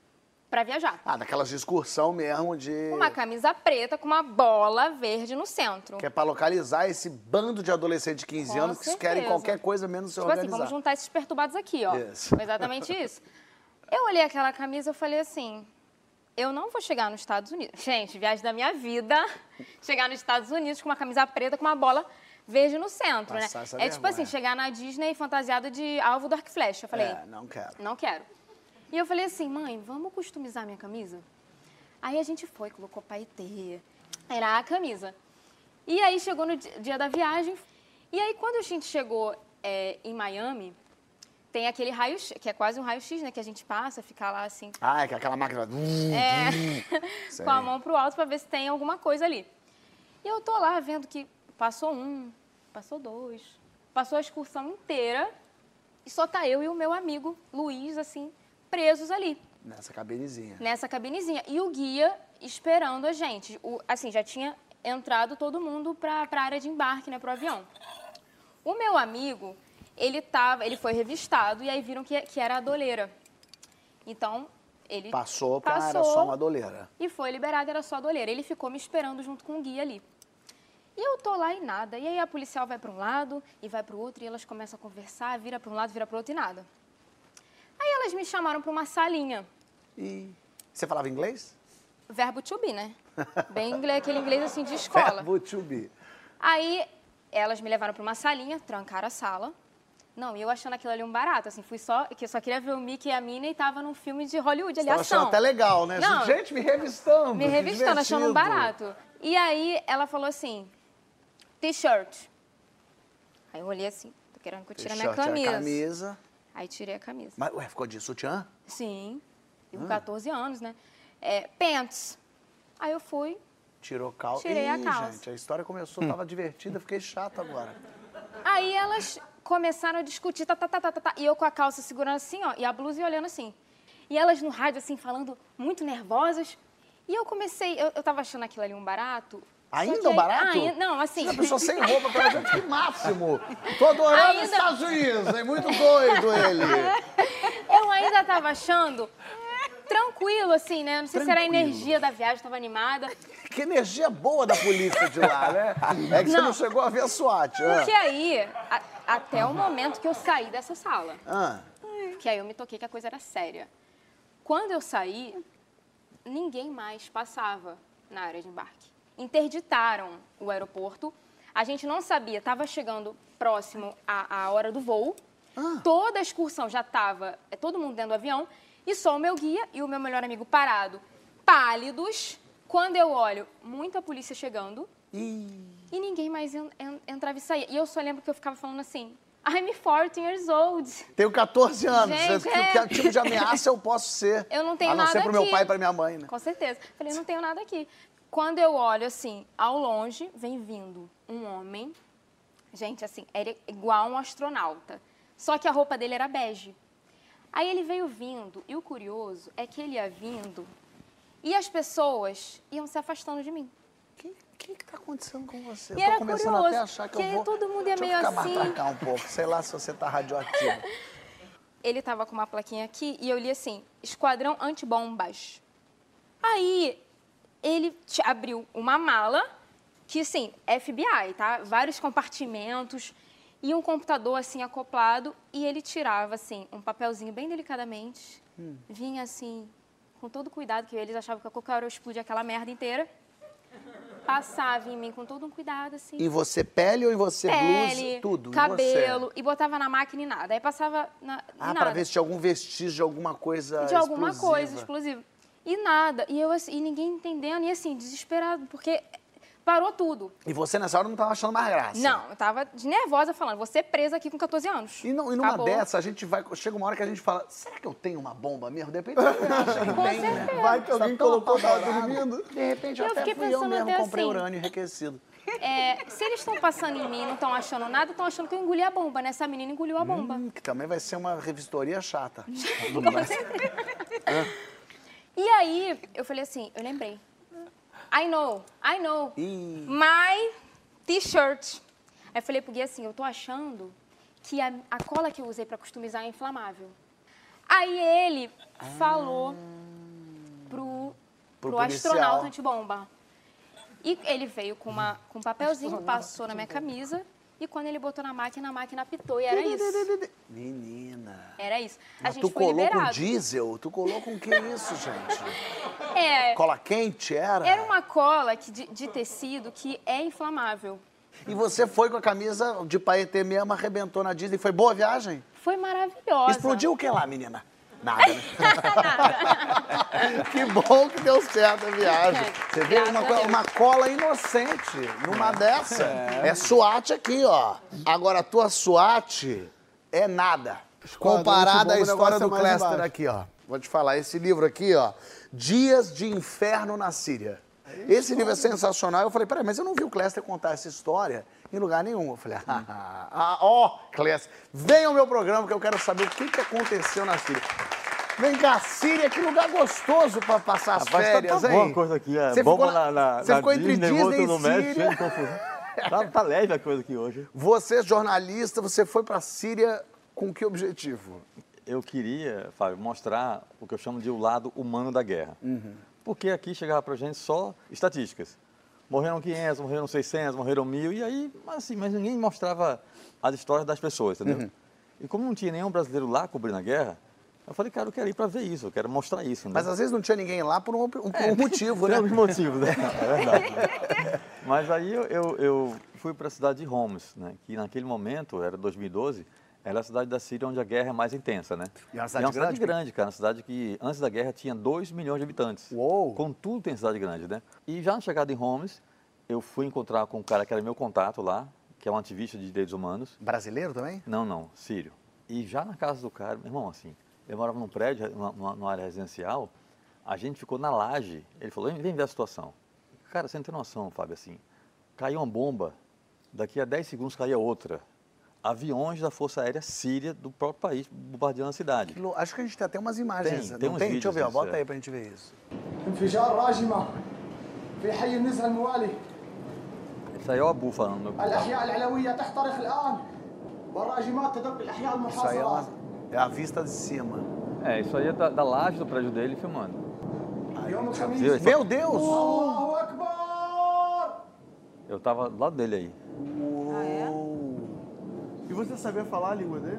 [0.49, 1.01] para viajar.
[1.05, 2.71] Ah, daquelas de excursão mesmo, de...
[2.95, 5.99] Uma camisa preta com uma bola verde no centro.
[5.99, 9.27] Que é pra localizar esse bando de adolescentes de 15 Com anos que querem certeza.
[9.29, 10.57] qualquer coisa menos se Tipo assim, organizar.
[10.59, 11.97] vamos juntar esses perturbados aqui, ó.
[11.97, 12.29] Isso.
[12.29, 13.21] Foi exatamente isso.
[13.91, 15.67] Eu olhei aquela camisa e falei assim,
[16.37, 17.83] eu não vou chegar nos Estados Unidos.
[17.83, 19.17] Gente, viagem da minha vida,
[19.83, 22.07] chegar nos Estados Unidos com uma camisa preta com uma bola
[22.47, 23.65] verde no centro, Passar né?
[23.65, 24.11] essa É tipo vergonha.
[24.11, 26.85] assim, chegar na Disney fantasiado de alvo do arco flecha.
[26.87, 27.71] Eu falei, É, não quero.
[27.79, 28.25] não quero.
[28.93, 31.21] E eu falei assim, mãe, vamos customizar minha camisa?
[32.01, 33.81] Aí a gente foi, colocou paetê,
[34.29, 35.15] era a camisa.
[35.87, 37.57] E aí chegou no di- dia da viagem.
[38.13, 40.75] E aí quando a gente chegou é, em Miami,
[41.53, 43.31] tem aquele raio que é quase um raio-x, né?
[43.33, 45.63] Que a gente passa, fica lá assim, Ah, é que aquela máquina...
[46.15, 46.85] é,
[47.43, 49.45] com a mão pro alto para ver se tem alguma coisa ali.
[50.25, 51.27] E eu tô lá vendo que
[51.59, 52.31] passou um,
[52.73, 53.42] passou dois,
[53.95, 55.31] passou a excursão inteira
[56.05, 58.31] e só tá eu e o meu amigo Luiz, assim,
[58.71, 60.57] presos ali, Nessa cabinezinha.
[60.61, 61.42] nessa cabinezinha.
[61.49, 63.59] E o guia esperando a gente.
[63.64, 67.66] O- assim, já tinha entrado todo mundo pra, pra área de embarque, né, pro avião.
[68.64, 69.57] O meu amigo,
[69.97, 73.11] ele tava, ele foi revistado e aí viram que, que era a doleira.
[74.07, 74.47] Então,
[74.88, 76.88] ele Passou pra era passou só uma doleira.
[77.01, 78.31] e foi liberado, era só a doleira.
[78.31, 80.01] Ele ficou me esperando junto com o guia ali.
[80.97, 81.99] E eu tô lá e nada.
[81.99, 84.45] E aí a policial vai para um lado e vai para o outro e elas
[84.45, 86.65] começam a conversar, vira para um lado, vira para outro e nada.
[87.79, 89.47] Aí elas me chamaram para uma salinha.
[89.99, 90.31] E
[90.73, 91.55] você falava inglês?
[92.09, 92.95] Verbo to be, né?
[93.51, 95.17] Bem inglês, aquele inglês assim de escola.
[95.17, 95.91] Verbo to be.
[96.41, 96.87] Aí
[97.31, 99.53] elas me levaram para uma salinha, trancaram a sala.
[100.17, 102.59] Não, e eu achando aquilo ali um barato, assim, fui só, que eu só queria
[102.59, 105.29] ver o Mickey e a Minnie e tava num filme de Hollywood, ali achando ação.
[105.29, 105.99] até legal, né?
[105.99, 106.25] Não.
[106.25, 107.35] Gente, me revistando.
[107.35, 108.97] me revistando, achando um barato.
[109.21, 110.67] E aí ela falou assim,
[111.61, 112.29] t-shirt.
[113.53, 115.51] Aí eu olhei assim, tô querendo que eu tire a minha T-shirt, camisa.
[115.51, 116.19] a camisa.
[116.55, 117.33] Aí tirei a camisa.
[117.37, 118.47] Mas, ué, ficou de sutiã?
[118.66, 119.21] Sim,
[119.73, 119.83] eu Ah.
[119.83, 120.75] com 14 anos, né?
[121.21, 122.19] É, pants.
[122.79, 123.38] Aí eu fui,
[123.81, 124.42] Tirou calça.
[124.49, 125.12] Tirei a Ih, calça.
[125.12, 127.75] gente, a história começou, tava divertida, fiquei chato agora.
[128.45, 131.51] aí elas começaram a discutir, tá, tá, tá, tá, tá, tá, e eu com a
[131.53, 133.55] calça segurando assim, ó, e a blusa e olhando assim.
[134.11, 136.59] E elas no rádio, assim, falando muito nervosas.
[137.07, 139.40] E eu comecei, eu, eu tava achando aquilo ali um barato.
[139.73, 140.59] Ainda que aí- barato?
[140.77, 141.29] Não, assim...
[141.29, 143.41] A pessoa sem roupa pela gente, que máximo.
[143.79, 146.63] Tô adorando Ainda- os Estados Unidos, é muito doido ele.
[147.69, 149.11] Eu ainda tava achando
[149.89, 151.01] tranquilo, assim, né?
[151.01, 151.63] Não sei se era a Tranquilo.
[151.69, 153.09] energia da viagem, tava animada.
[153.51, 155.75] Que energia boa da polícia de lá, né?
[156.13, 156.45] É que você Não.
[156.45, 157.63] não chegou a ver a SWAT.
[157.63, 157.75] ah.
[157.77, 161.61] Porque aí, a- até o momento que eu saí dessa sala, Ah,
[162.21, 163.69] que aí eu me toquei que a coisa era séria.
[164.43, 165.35] Quando eu saí,
[166.25, 167.77] ninguém mais passava
[168.11, 168.96] na área de embarque.
[169.19, 171.13] Interditaram o aeroporto.
[171.55, 175.17] A gente não sabia, estava chegando próximo à, à hora do voo.
[175.83, 178.47] Toda a excursão já estava, todo mundo dentro do avião,
[178.87, 181.01] e só o meu guia e o meu melhor amigo parado,
[181.47, 182.39] pálidos.
[182.69, 185.49] Quando eu olho, muita polícia chegando e...
[185.91, 187.67] e ninguém mais en- en- entrava e saía.
[187.71, 189.17] E eu só lembro que eu ficava falando assim,
[189.49, 190.91] I'm 14 years old.
[191.15, 192.19] Tenho 14 anos.
[192.19, 192.87] Gente, que, é.
[192.89, 194.45] que tipo de ameaça eu posso ser?
[194.51, 195.51] Eu não tenho A não nada ser pro meu aqui.
[195.53, 196.27] pai e pra minha mãe, né?
[196.27, 196.81] Com certeza.
[196.99, 197.87] Falei, não tenho nada aqui.
[198.31, 201.93] Quando eu olho assim, ao longe, vem vindo um homem.
[202.73, 205.01] Gente, assim, era igual um astronauta.
[205.37, 206.75] Só que a roupa dele era bege.
[207.53, 210.67] Aí ele veio vindo, e o curioso é que ele ia vindo
[211.43, 213.71] e as pessoas iam se afastando de mim.
[214.12, 215.95] O que, que que tá acontecendo com você?
[215.95, 217.45] E eu tô começando curioso, até a achar que eu que vou...
[217.45, 218.55] todo mundo ia Deixa eu meio ficar assim.
[218.55, 219.21] pra cá um pouco.
[219.21, 220.83] Sei lá se você tá radioativo.
[221.85, 225.62] ele tava com uma plaquinha aqui e eu li assim: Esquadrão Antibombas.
[226.43, 227.01] Aí
[227.62, 229.42] ele abriu uma mala
[230.07, 231.61] que, assim, FBI, tá?
[231.64, 233.12] Vários compartimentos
[233.62, 238.42] e um computador assim acoplado e ele tirava assim um papelzinho bem delicadamente,
[238.88, 239.69] vinha assim
[240.21, 243.09] com todo cuidado, que eles achavam que a qualquer hora eu explodia aquela merda inteira.
[244.25, 246.16] Passava em mim com todo um cuidado, assim.
[246.16, 248.21] Em você pele ou em você Pele, blusa?
[248.21, 248.51] Tudo.
[248.51, 249.33] cabelo, você.
[249.37, 250.53] e botava na máquina e nada.
[250.53, 251.81] Aí passava na, e Ah, nada.
[251.81, 254.53] pra ver se tinha algum vestígio de alguma coisa de alguma explosiva.
[254.53, 255.25] coisa explosiva.
[255.67, 256.25] E nada.
[256.29, 259.03] E eu assim, e ninguém entendendo, e assim, desesperado, porque
[259.65, 260.33] parou tudo.
[260.47, 262.01] E você nessa hora não tava achando mais graça.
[262.01, 265.03] Não, eu tava de nervosa falando, vou ser presa aqui com 14 anos.
[265.05, 265.67] E, não, e numa Acabou.
[265.67, 266.45] dessa, a gente vai.
[266.55, 268.93] Chega uma hora que a gente fala: será que eu tenho uma bomba mesmo?
[268.93, 270.47] De repente você acha que tem, né?
[270.63, 272.45] Vai que alguém colocou, tava dormindo.
[272.45, 274.31] De repente, Eu até fiquei fui eu pensando mesmo até comprei assim.
[274.31, 275.21] urânio enriquecido.
[275.61, 278.55] É, se eles estão passando em mim e não estão achando nada, estão achando que
[278.55, 279.29] eu engoli a bomba, né?
[279.29, 280.35] Essa menina engoliu a bomba.
[280.35, 282.45] Hum, que também vai ser uma revistoria chata.
[282.93, 283.73] Com certeza.
[285.37, 287.20] E aí, eu falei assim, eu lembrei.
[288.12, 289.33] I know, I know.
[289.37, 289.85] Ih.
[289.87, 290.53] My
[291.05, 291.81] t-shirt.
[292.35, 293.92] Aí eu falei pro Gui assim, eu tô achando
[294.42, 296.88] que a, a cola que eu usei pra customizar é inflamável.
[297.68, 298.51] Aí ele
[298.96, 299.55] falou
[300.68, 301.14] pro,
[301.61, 303.09] Pro pro, astronauta antibomba.
[304.05, 307.27] E ele veio com, uma, com um papelzinho, passou na minha camisa,
[307.59, 309.85] e quando ele botou na máquina, a máquina apitou, e era isso.
[310.49, 311.55] Menina.
[311.59, 311.99] Era isso.
[312.21, 313.14] A Mas gente tu foi colou com liberado.
[313.14, 313.79] diesel?
[313.79, 316.16] Tu colou com que isso, gente?
[316.19, 317.66] É, Cola quente era?
[317.66, 320.99] era uma cola que, de, de tecido que é inflamável.
[321.47, 324.59] E você foi com a camisa de paetê mesmo, arrebentou na Disney.
[324.59, 325.42] Foi boa viagem?
[325.53, 326.53] Foi maravilhosa.
[326.53, 327.64] Explodiu o que lá, menina?
[328.07, 328.40] Nada, né?
[330.53, 332.53] que bom que deu certo a viagem.
[332.73, 336.05] Você vê uma, uma cola inocente numa dessa.
[336.05, 336.55] É.
[336.55, 337.75] SWAT aqui, ó.
[338.05, 339.69] Agora, a tua SWAT
[340.12, 340.79] é nada.
[341.19, 343.42] Comparada à história é do mais Cléster aqui, ó.
[343.66, 345.12] Vou te falar, esse livro aqui, ó.
[345.53, 347.61] Dias de Inferno na Síria.
[348.09, 349.23] Esse livro é sensacional.
[349.23, 352.31] Eu falei, peraí, mas eu não vi o Cléster contar essa história em lugar nenhum.
[352.31, 356.31] Eu falei, ah, ah, ó, Cléster, venha ao meu programa que eu quero saber o
[356.31, 357.62] que, que aconteceu na Síria.
[358.38, 361.75] Vem cá, Síria, que lugar gostoso pra passar as Rapaz, tá- férias, tá hein?
[361.75, 362.37] boa a coisa aqui.
[362.37, 364.59] É Você bomba ficou na, na, você na ficou entre Disney, Disney outro e no
[364.61, 365.16] Síria.
[366.11, 367.49] Tá, tá leve a coisa aqui hoje.
[367.55, 370.03] Você, jornalista, você foi pra Síria
[370.35, 371.40] com que objetivo?
[371.87, 375.57] Eu queria, Fábio, mostrar o que eu chamo de o lado humano da guerra.
[376.22, 378.59] Porque aqui chegava pra gente só estatísticas.
[379.09, 383.01] Morreram 500, morreram 600, morreram 1.000, e aí, mas assim, mas ninguém mostrava
[383.40, 384.68] as histórias das pessoas, entendeu?
[385.20, 387.16] E como não tinha nenhum brasileiro lá cobrindo a guerra,
[387.67, 389.69] eu falei, cara, eu quero ir para ver isso, eu quero mostrar isso.
[389.69, 389.75] né?
[389.75, 392.17] Mas às vezes não tinha ninguém lá por um, um- por um motivo, né?
[392.17, 392.89] alguns motivos, né?
[393.23, 393.67] É verdade.
[394.67, 397.55] Mas aí eu, eu, eu fui para a cidade de Homs, né?
[397.67, 399.47] que naquele momento, era 2012,
[399.85, 401.85] era a cidade da Síria onde a guerra é mais intensa, né?
[402.13, 402.81] E é uma cidade uma cidade grande?
[402.87, 405.93] grande, cara, uma cidade que antes da guerra tinha 2 milhões de habitantes.
[405.93, 406.35] Uou!
[406.35, 407.63] Contudo, tem cidade grande, né?
[407.87, 409.01] E já na chegada em Homs,
[409.49, 411.69] eu fui encontrar com um cara que era meu contato lá,
[412.01, 414.21] que é um ativista de direitos humanos, Brasileiro também?
[414.27, 415.13] não, não, sírio.
[415.49, 417.15] E já na casa do cara, meu irmão, assim,
[417.49, 419.69] eu morava num prédio, numa, numa área residencial,
[420.25, 421.47] a gente ficou na laje.
[421.61, 422.73] Ele falou, vem ver a situação.
[423.31, 424.59] Cara, você não tem noção, Fábio, assim,
[425.17, 425.95] caiu uma bomba,
[426.53, 428.01] daqui a 10 segundos caía outra.
[428.63, 432.17] Aviões da Força Aérea Síria do próprio país bombardeando a cidade.
[432.35, 433.61] Acho que a gente tem até umas imagens.
[433.61, 433.79] Tem, né?
[433.79, 434.09] tem, uns tem?
[434.11, 434.81] Vídeos, Deixa eu ver, Bota é.
[434.81, 435.55] aí pra gente ver isso.
[440.35, 441.33] Ele saiu a bufa no meu
[445.29, 445.89] Isso aí é uma,
[446.31, 447.39] é a vista de cima.
[447.85, 449.95] É, isso aí é da, da laje do prédio dele filmando.
[450.77, 450.93] Aí,
[451.39, 452.23] Deus, meu Deus!
[455.09, 456.12] Eu tava do lado dele aí.
[456.93, 457.33] Ah, é?
[458.69, 459.99] E você sabia falar a língua dele?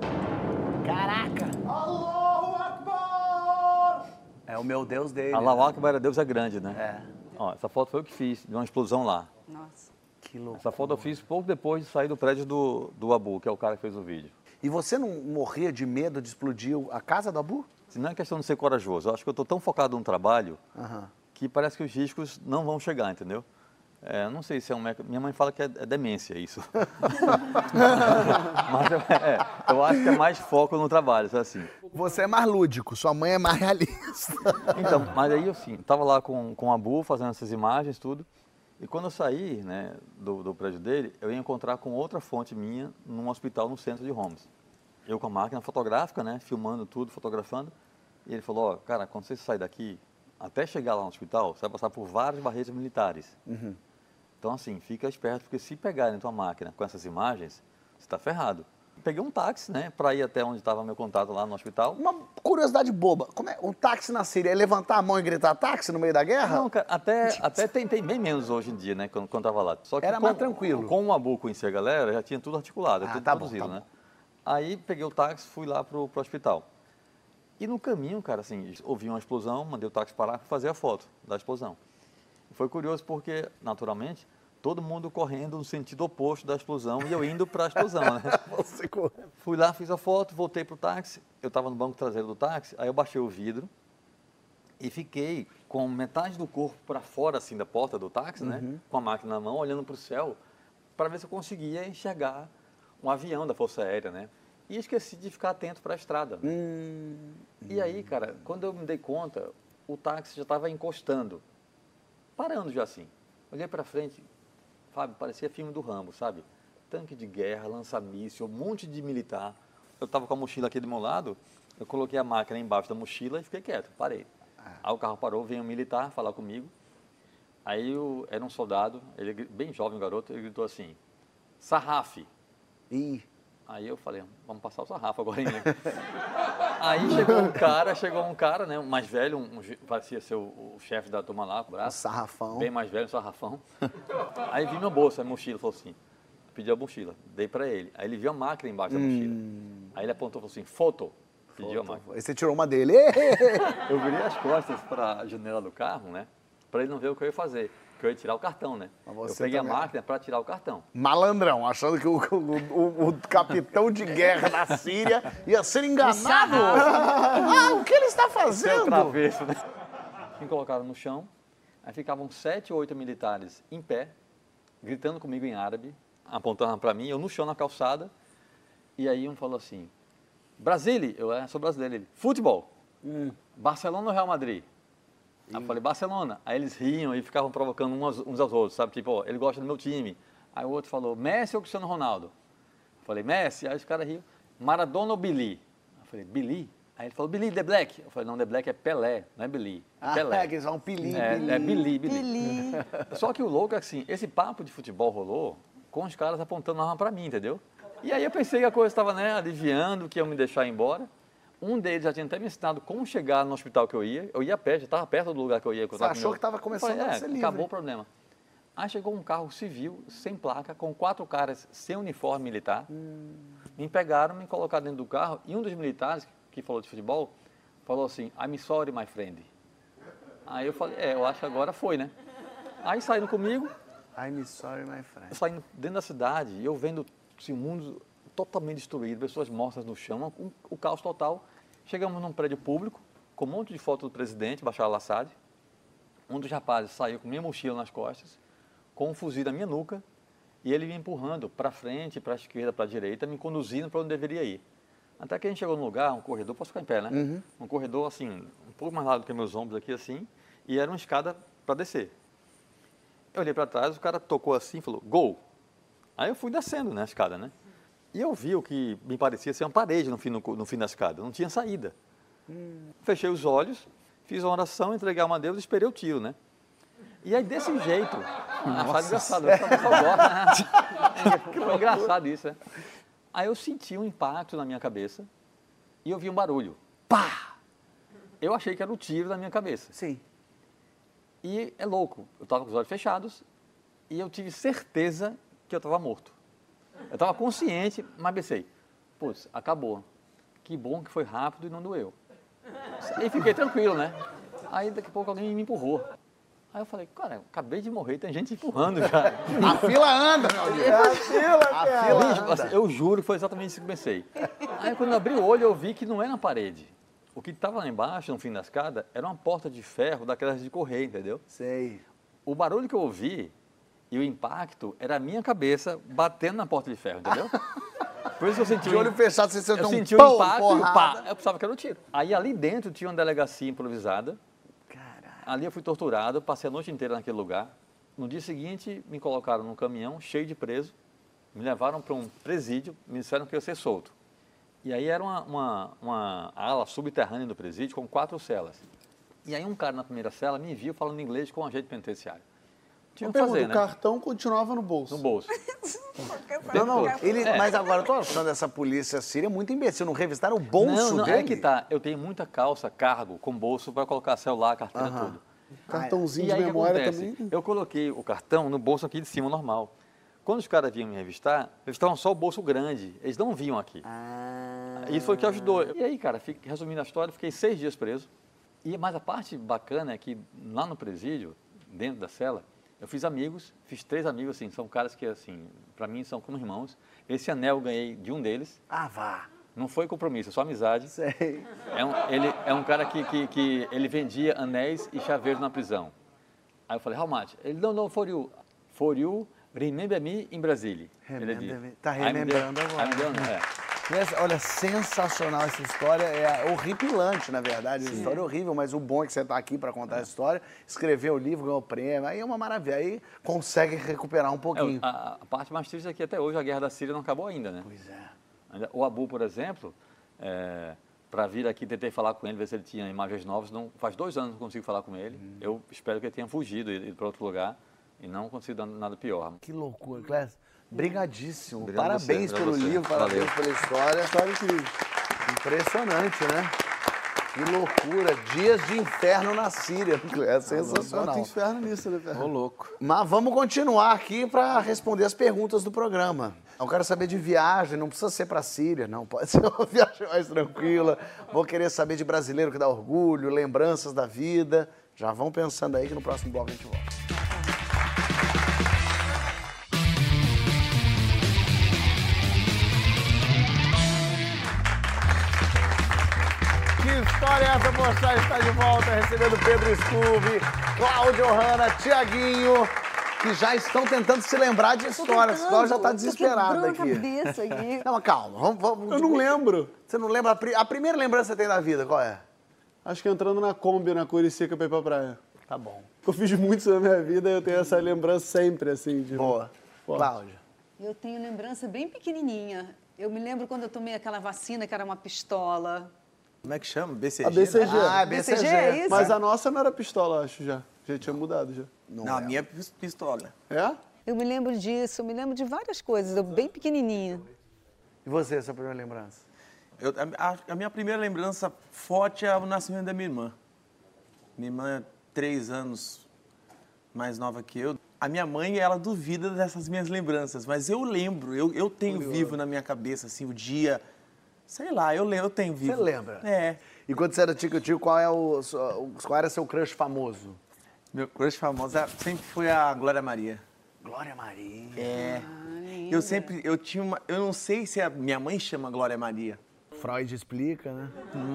[0.85, 1.49] Caraca!
[1.65, 4.05] Allahu Akbar!
[4.45, 5.33] É o meu Deus dele.
[5.33, 5.65] Allahu né?
[5.67, 6.75] Akbar é Deus é grande, né?
[6.77, 7.01] É.
[7.37, 9.27] Ó, essa foto foi eu que fiz, de uma explosão lá.
[9.47, 9.91] Nossa.
[10.21, 10.57] Que louco.
[10.57, 13.51] Essa foto eu fiz pouco depois de sair do prédio do, do Abu, que é
[13.51, 14.31] o cara que fez o vídeo.
[14.61, 17.65] E você não morria de medo de explodir a casa do Abu?
[17.87, 20.03] Se não é questão de ser corajoso, eu acho que eu estou tão focado no
[20.03, 21.07] trabalho Aham.
[21.33, 23.43] que parece que os riscos não vão chegar, entendeu?
[24.01, 24.79] É, eu não sei se é um...
[24.79, 26.61] meca- Minha mãe fala que é, é demência isso.
[28.71, 29.39] Mas eu, é,
[29.69, 31.67] eu acho que é mais foco no trabalho, sabe assim.
[31.93, 34.33] Você é mais lúdico, sua mãe é mais realista.
[34.77, 38.25] Então, mas aí assim, tava lá com, com o Abu fazendo essas imagens, tudo.
[38.79, 42.53] E quando eu saí né, do, do prédio dele, eu ia encontrar com outra fonte
[42.53, 44.47] minha num hospital no centro de Homs.
[45.07, 47.71] Eu com a máquina fotográfica, né, filmando tudo, fotografando.
[48.25, 49.99] E ele falou, ó, cara, quando você sair daqui,
[50.39, 53.35] até chegar lá no hospital, você vai passar por várias barreiras militares.
[54.37, 57.63] Então, assim, fica esperto, porque se pegarem tua máquina com essas imagens,
[57.97, 58.63] você está ferrado.
[59.03, 61.93] Peguei um táxi, né, para ir até onde estava meu contato lá no hospital.
[61.93, 63.27] Uma curiosidade boba.
[63.33, 63.57] Como é?
[63.61, 66.57] Um táxi na Síria é levantar a mão e gritar táxi no meio da guerra?
[66.57, 69.77] Não, cara, até, até tentei bem menos hoje em dia, né, quando, quando tava lá.
[69.83, 70.85] Só que Era com- mais tranquilo.
[70.87, 73.67] Com o Abu conhecia a galera, já tinha tudo articulado, Ah, tudo tá bom, produzido,
[73.67, 73.83] tá né?
[74.45, 76.63] Aí peguei o táxi, fui lá pro, pro hospital.
[77.59, 80.73] E no caminho, cara, assim, ouvi uma explosão, mandei o táxi parar para fazer a
[80.73, 81.75] foto da explosão.
[82.51, 84.27] Foi curioso porque, naturalmente,
[84.61, 88.21] todo mundo correndo no sentido oposto da explosão e eu indo para a explosão, né?
[88.55, 88.89] Você.
[89.37, 91.21] Fui lá, fiz a foto, voltei pro táxi.
[91.41, 93.69] Eu estava no banco traseiro do táxi, aí eu baixei o vidro
[94.79, 98.59] e fiquei com metade do corpo para fora, assim, da porta do táxi, né?
[98.89, 100.35] Com a máquina na mão, olhando para o céu,
[100.95, 102.49] para ver se eu conseguia enxergar
[103.01, 104.29] um avião da Força Aérea, né?
[104.69, 106.37] E esqueci de ficar atento para a estrada.
[106.37, 106.51] né?
[107.69, 109.51] E aí, cara, quando eu me dei conta,
[109.87, 111.41] o táxi já estava encostando,
[112.35, 113.07] parando já assim.
[113.51, 114.21] Olhei para frente,
[114.97, 116.43] Fábio, parecia filme do Rambo, sabe?
[116.89, 119.55] Tanque de guerra, lança-míssil, um monte de militar.
[120.01, 121.37] Eu estava com a mochila aqui do meu lado,
[121.79, 124.25] eu coloquei a máquina embaixo da mochila e fiquei quieto, parei.
[124.57, 126.67] Aí o carro parou, veio um militar falar comigo.
[127.63, 130.95] Aí eu, era um soldado, ele bem jovem, garoto, ele gritou assim,
[131.59, 132.25] sarrafe.
[132.89, 133.21] Ih,
[133.67, 135.47] Aí eu falei, vamos passar o sarrafo agora, hein?
[136.79, 140.35] Aí chegou um cara, chegou um cara, né, um mais velho, um, um parecia ser
[140.35, 142.57] o, o chefe da turma lá, o um braço, sarrafão.
[142.59, 143.59] bem mais velho, um sarrafão.
[144.51, 145.93] Aí vi minha bolsa, minha mochila, falou assim,
[146.53, 147.91] pedi a mochila, dei pra ele.
[147.95, 149.35] Aí ele viu a máquina embaixo da mochila.
[149.95, 151.11] Aí ele apontou e falou assim, foto,
[151.57, 152.15] pediu a máquina.
[152.15, 152.93] Aí você tirou uma dele.
[153.89, 156.25] Eu virei as costas para a janela do carro, né,
[156.71, 158.75] pra ele não ver o que eu ia fazer, que eu ia tirar o cartão,
[158.77, 158.89] né.
[159.05, 159.73] Eu peguei também.
[159.73, 160.83] a máquina para tirar o cartão.
[160.93, 162.73] Malandrão, achando que o, o-
[163.05, 166.53] o- o capitão de guerra da Síria ia ser enganado.
[166.55, 168.85] Ah, o que ele está fazendo?
[168.85, 169.55] travesso, né?
[170.39, 171.27] Me colocaram no chão,
[171.83, 174.09] aí ficavam sete ou oito militares em pé,
[174.83, 175.95] gritando comigo em árabe,
[176.25, 178.09] apontando para mim, eu no chão na calçada,
[178.97, 179.89] e aí um falou assim,
[180.59, 182.71] Brasília, eu é, sou brasileiro, ele, futebol,
[183.55, 184.63] Barcelona ou Real Madrid?
[185.53, 186.41] Aí eu falei, Barcelona.
[186.45, 188.91] Aí eles riam e ficavam provocando uns, uns aos outros, sabe?
[188.91, 190.17] Tipo, ó, ele gosta do meu time.
[190.55, 192.25] Aí o outro falou, Messi ou Cristiano Ronaldo?
[192.27, 193.67] Eu falei, Messi.
[193.67, 194.23] Aí os caras riam,
[194.59, 195.59] Maradona ou Billy?
[195.99, 196.69] Eu falei, Billy?
[196.97, 198.01] Aí ele falou, Billy the Black.
[198.03, 199.83] Eu falei, não, the Black é Pelé, não é Billy.
[200.01, 200.43] É Ah, Pelé.
[200.43, 202.09] é, que eles falam pilim, É, é Billy, Billy.
[202.19, 202.71] Pili.
[203.15, 205.57] Só que o louco é assim, esse papo de futebol rolou
[205.91, 207.59] com os caras apontando arma pra mim, entendeu?
[208.03, 211.07] E aí eu pensei que a coisa estava né, aliviando, que iam me deixar embora.
[211.61, 214.29] Um deles já tinha até me ensinado como chegar no hospital que eu ia.
[214.33, 215.87] Eu ia a pé, já estava perto do lugar que eu ia.
[215.87, 217.39] que eu Você achou meu- que tava começando falei, a é, ser livre.
[217.41, 218.05] Acabou o problema.
[218.75, 222.85] Aí chegou um carro civil, sem placa, com quatro caras sem uniforme militar.
[223.75, 227.31] Me pegaram, me colocaram dentro do carro e um dos militares, que falou de futebol,
[227.85, 229.43] falou assim, I'm sorry, my friend.
[230.45, 232.11] Aí eu falei, é, eu acho que agora foi, né?
[232.83, 233.67] Aí saíram comigo,
[234.15, 235.35] I'm sorry, my friend.
[235.35, 237.03] saindo dentro da cidade eu vendo
[237.37, 237.99] assim, o mundo
[238.41, 241.43] totalmente destruído, pessoas mortas no chão, um- o caos total.
[241.87, 243.01] Chegamos num prédio público,
[243.35, 245.27] com um monte de foto do presidente, Bashar al-Assad.
[246.29, 248.37] Um dos rapazes saiu com minha mochila nas costas,
[248.93, 250.03] com um fuzil na minha nuca,
[250.63, 254.01] e ele me empurrando para frente, para a esquerda, para a direita, me conduzindo para
[254.01, 254.61] onde deveria ir.
[255.19, 257.09] Até que a gente chegou num lugar, um corredor, posso ficar em pé, né?
[257.59, 260.27] Um corredor assim, um pouco mais largo do que meus ombros aqui assim,
[260.67, 261.35] e era uma escada
[261.65, 262.11] para descer.
[263.33, 265.39] Eu olhei para trás, o cara tocou assim e falou, gol.
[266.15, 267.51] Aí eu fui descendo né, a escada, né?
[268.17, 270.75] E eu vi o que me parecia ser uma parede no fim, no, no fim
[270.75, 271.93] da escada, não tinha saída.
[273.03, 273.87] Fechei os olhos,
[274.25, 276.33] fiz uma oração, entreguei a Deus e esperei o tiro, né?
[277.23, 281.37] E aí, desse jeito, achado engraçado, só gosta, né?
[281.63, 282.55] Foi engraçado isso, né?
[283.31, 285.23] Aí eu senti um impacto na minha cabeça
[286.03, 286.75] e eu vi um barulho.
[287.07, 287.55] Pá!
[288.41, 289.93] Eu achei que era o tiro na minha cabeça.
[289.93, 290.19] Sim.
[291.43, 293.43] E é louco, eu estava com os olhos fechados
[294.09, 295.37] e eu tive certeza
[295.69, 296.35] que eu estava morto.
[297.09, 298.67] Eu estava consciente, mas pensei,
[299.19, 300.03] putz, acabou.
[300.63, 302.13] Que bom que foi rápido e não doeu.
[303.23, 304.13] E fiquei tranquilo, né?
[304.71, 306.03] Aí daqui a pouco alguém me empurrou.
[306.73, 309.29] Aí eu falei, cara, eu acabei de morrer, tem gente empurrando já.
[309.65, 310.89] A fila anda, meu amigo.
[310.93, 312.03] A fila, A cara.
[312.03, 312.53] fila anda.
[312.53, 314.25] assim, eu juro que foi exatamente isso que eu pensei.
[314.79, 316.87] Aí quando eu abri o olho, eu vi que não era na parede.
[317.33, 320.61] O que estava lá embaixo, no fim da escada, era uma porta de ferro daquelas
[320.61, 321.39] de correr, entendeu?
[321.47, 322.01] Sei.
[322.45, 323.51] O barulho que eu ouvi
[324.11, 327.49] e o impacto era a minha cabeça batendo na porta de ferro, entendeu?
[328.39, 330.77] Por isso eu senti De o olho fechado, você eu sentou um senti o impacto
[330.77, 331.23] e pá.
[331.27, 331.97] Eu pensava que era o tiro.
[332.13, 334.37] Aí ali dentro tinha uma delegacia improvisada.
[334.87, 335.43] Caralho.
[335.45, 337.75] Ali eu fui torturado, passei a noite inteira naquele lugar.
[338.17, 340.93] No dia seguinte, me colocaram num caminhão cheio de preso,
[341.53, 344.11] me levaram para um presídio, me disseram que eu ia ser solto.
[344.83, 348.79] E aí era uma, uma, uma ala subterrânea do presídio com quatro celas.
[349.45, 352.41] E aí um cara na primeira cela me viu falando inglês com um agente penitenciário.
[353.17, 353.73] Tinha que fazer, né?
[353.73, 355.15] o cartão continuava no bolso.
[355.17, 355.47] No bolso.
[356.73, 357.57] Não, não, ele, É.
[357.57, 360.05] mas agora eu tô achando essa polícia síria muito imbecil.
[360.05, 361.37] Não revistaram o bolso não, não, dele?
[361.37, 361.85] é que tá.
[361.89, 365.41] Eu tenho muita calça, cargo, com bolso para colocar celular, carteira, tudo.
[365.87, 367.35] Cartãozinho E aí de memória também.
[367.51, 369.95] Eu coloquei o cartão no bolso aqui de cima, normal.
[370.43, 373.77] quando os caras vinham me revistar, eles estavam só o bolso grande, eles não vinham
[373.77, 374.01] aqui.
[374.03, 375.03] Ah.
[375.09, 375.83] Isso foi o que ajudou.
[375.95, 378.27] E aí, cara, resumindo a história, fiquei seis dias preso.
[378.83, 381.55] E mas a parte bacana é que lá no presídio,
[381.87, 382.63] dentro da cela,
[382.99, 386.57] eu fiz amigos, fiz três amigos, assim, são caras que, assim, para mim são como
[386.57, 386.97] irmãos.
[387.29, 389.45] Esse anel eu ganhei de um deles, Ah, vá.
[389.75, 391.07] não foi compromisso, é só amizade.
[391.09, 391.63] Sei.
[391.95, 395.69] É um, ele é um cara que, que, que ele vendia anéis e chaveiros na
[395.69, 396.11] prisão.
[396.89, 397.53] Aí eu falei, how much?
[397.63, 398.51] Ele, não, não, for you.
[398.93, 401.09] For you, remember me in Brasília.
[401.27, 401.91] Remember me.
[402.01, 403.03] Tá remembrando agora.
[403.03, 403.86] aí me deu, é.
[404.41, 406.23] Olha, sensacional essa história.
[406.23, 408.05] É horripilante, na verdade.
[408.05, 410.21] Essa história é horrível, mas o bom é que você está aqui para contar a
[410.21, 412.25] história, escreveu o livro, ganhou o prêmio.
[412.27, 412.95] Aí é uma maravilha.
[412.95, 414.99] Aí consegue recuperar um É, pouquinho.
[415.03, 417.47] a, a parte mais triste é que até hoje a guerra da Síria não acabou
[417.47, 417.81] ainda, né?
[417.83, 418.89] Pois é.
[418.93, 419.93] O Abu, por exemplo,
[421.29, 423.71] para vir aqui, tentei falar com ele, ver se ele tinha imagens novas.
[423.71, 425.37] Não, faz dois anos que não consigo falar com ele.
[425.37, 425.57] Hum.
[425.59, 427.77] Eu espero que ele tenha fugido, ido para outro lugar
[428.21, 429.53] e não consigo dar nada pior.
[429.59, 430.57] Que loucura, Clécio.
[430.89, 431.81] Brigadíssimo.
[431.81, 432.89] Obrigado a você, parabéns obrigado pelo a você.
[432.91, 433.55] livro, parabéns Valeu.
[433.55, 434.21] pela história.
[434.23, 434.85] História incrível.
[435.51, 436.69] Impressionante, né?
[437.53, 438.35] Que loucura.
[438.53, 440.21] Dias de inferno na Síria.
[440.47, 441.25] É sensacional.
[441.27, 442.47] Bota inferno nisso, né, Ô, velho?
[442.47, 442.87] louco.
[442.99, 446.55] Mas vamos continuar aqui para responder as perguntas do programa.
[446.79, 449.25] Eu quero saber de viagem, não precisa ser para Síria, não.
[449.25, 451.17] Pode ser uma viagem mais tranquila.
[451.51, 454.87] Vou querer saber de brasileiro que dá orgulho, lembranças da vida.
[455.15, 457.06] Já vão pensando aí que no próximo bloco a gente volta.
[467.47, 468.35] História é essa, Poxa?
[468.41, 470.59] Está de volta recebendo Pedro Scooby,
[470.97, 472.73] Cláudio Hanna, Tiaguinho,
[473.41, 475.61] que já estão tentando se lembrar de histórias.
[475.63, 477.01] Cláudio já está desesperado Tô aqui.
[477.01, 478.01] a cabeça aqui.
[478.05, 479.11] Não, mas calma, vamos, vamos.
[479.13, 479.89] Eu não lembro.
[480.05, 480.51] Você não lembra?
[480.51, 482.37] A, pri- a primeira lembrança que você tem da vida, qual é?
[483.05, 485.39] Acho que entrando na Kombi, na Curicica pra ir pra praia.
[485.67, 486.03] Tá bom.
[486.25, 489.21] Eu fiz muito na minha vida e eu tenho essa lembrança sempre, assim.
[489.21, 489.37] De...
[489.37, 489.71] Boa.
[490.05, 490.17] Forte.
[490.19, 490.55] Cláudio.
[490.99, 492.93] Eu tenho lembrança bem pequenininha.
[493.17, 496.11] Eu me lembro quando eu tomei aquela vacina que era uma pistola.
[496.61, 497.13] Como é que chama?
[497.13, 497.47] BCG?
[497.47, 497.85] A BCG.
[497.85, 498.07] né?
[498.09, 498.75] Ah, BCG, BCG.
[498.75, 499.09] é isso?
[499.09, 500.83] Mas a nossa não era pistola, acho já.
[501.07, 501.83] Já tinha mudado já.
[502.09, 503.53] Não, a minha é pis- pistola.
[503.69, 503.95] É?
[504.25, 507.39] Eu me lembro disso, eu me lembro de várias coisas, eu bem pequenininha.
[508.25, 509.39] E você, sua primeira lembrança?
[510.01, 513.53] Eu- a, a- minha primeira lembrança forte é o nascimento da minha irmã.
[514.57, 515.03] Minha irmã é
[515.33, 516.27] três anos
[517.13, 517.97] mais nova que eu.
[518.19, 522.57] A minha mãe, ela duvida dessas minhas lembranças, mas eu lembro, eu, eu tenho vivo
[522.57, 524.01] na minha cabeça, assim, o dia...
[524.67, 525.95] Sei lá, eu, eu tenho vivo.
[525.95, 526.41] Você lembra?
[526.43, 526.75] É.
[527.07, 528.61] E quando você era tico-tico, qual, é o,
[529.23, 530.55] qual era seu crush famoso?
[531.13, 533.61] Meu crush famoso é- sempre foi a Glória Maria.
[534.03, 534.89] Glória Maria.
[534.97, 535.41] É.
[536.11, 539.57] Eu sempre, eu tinha uma, eu não sei se a minha mãe chama Glória Maria,
[540.01, 541.09] Freud explica, né?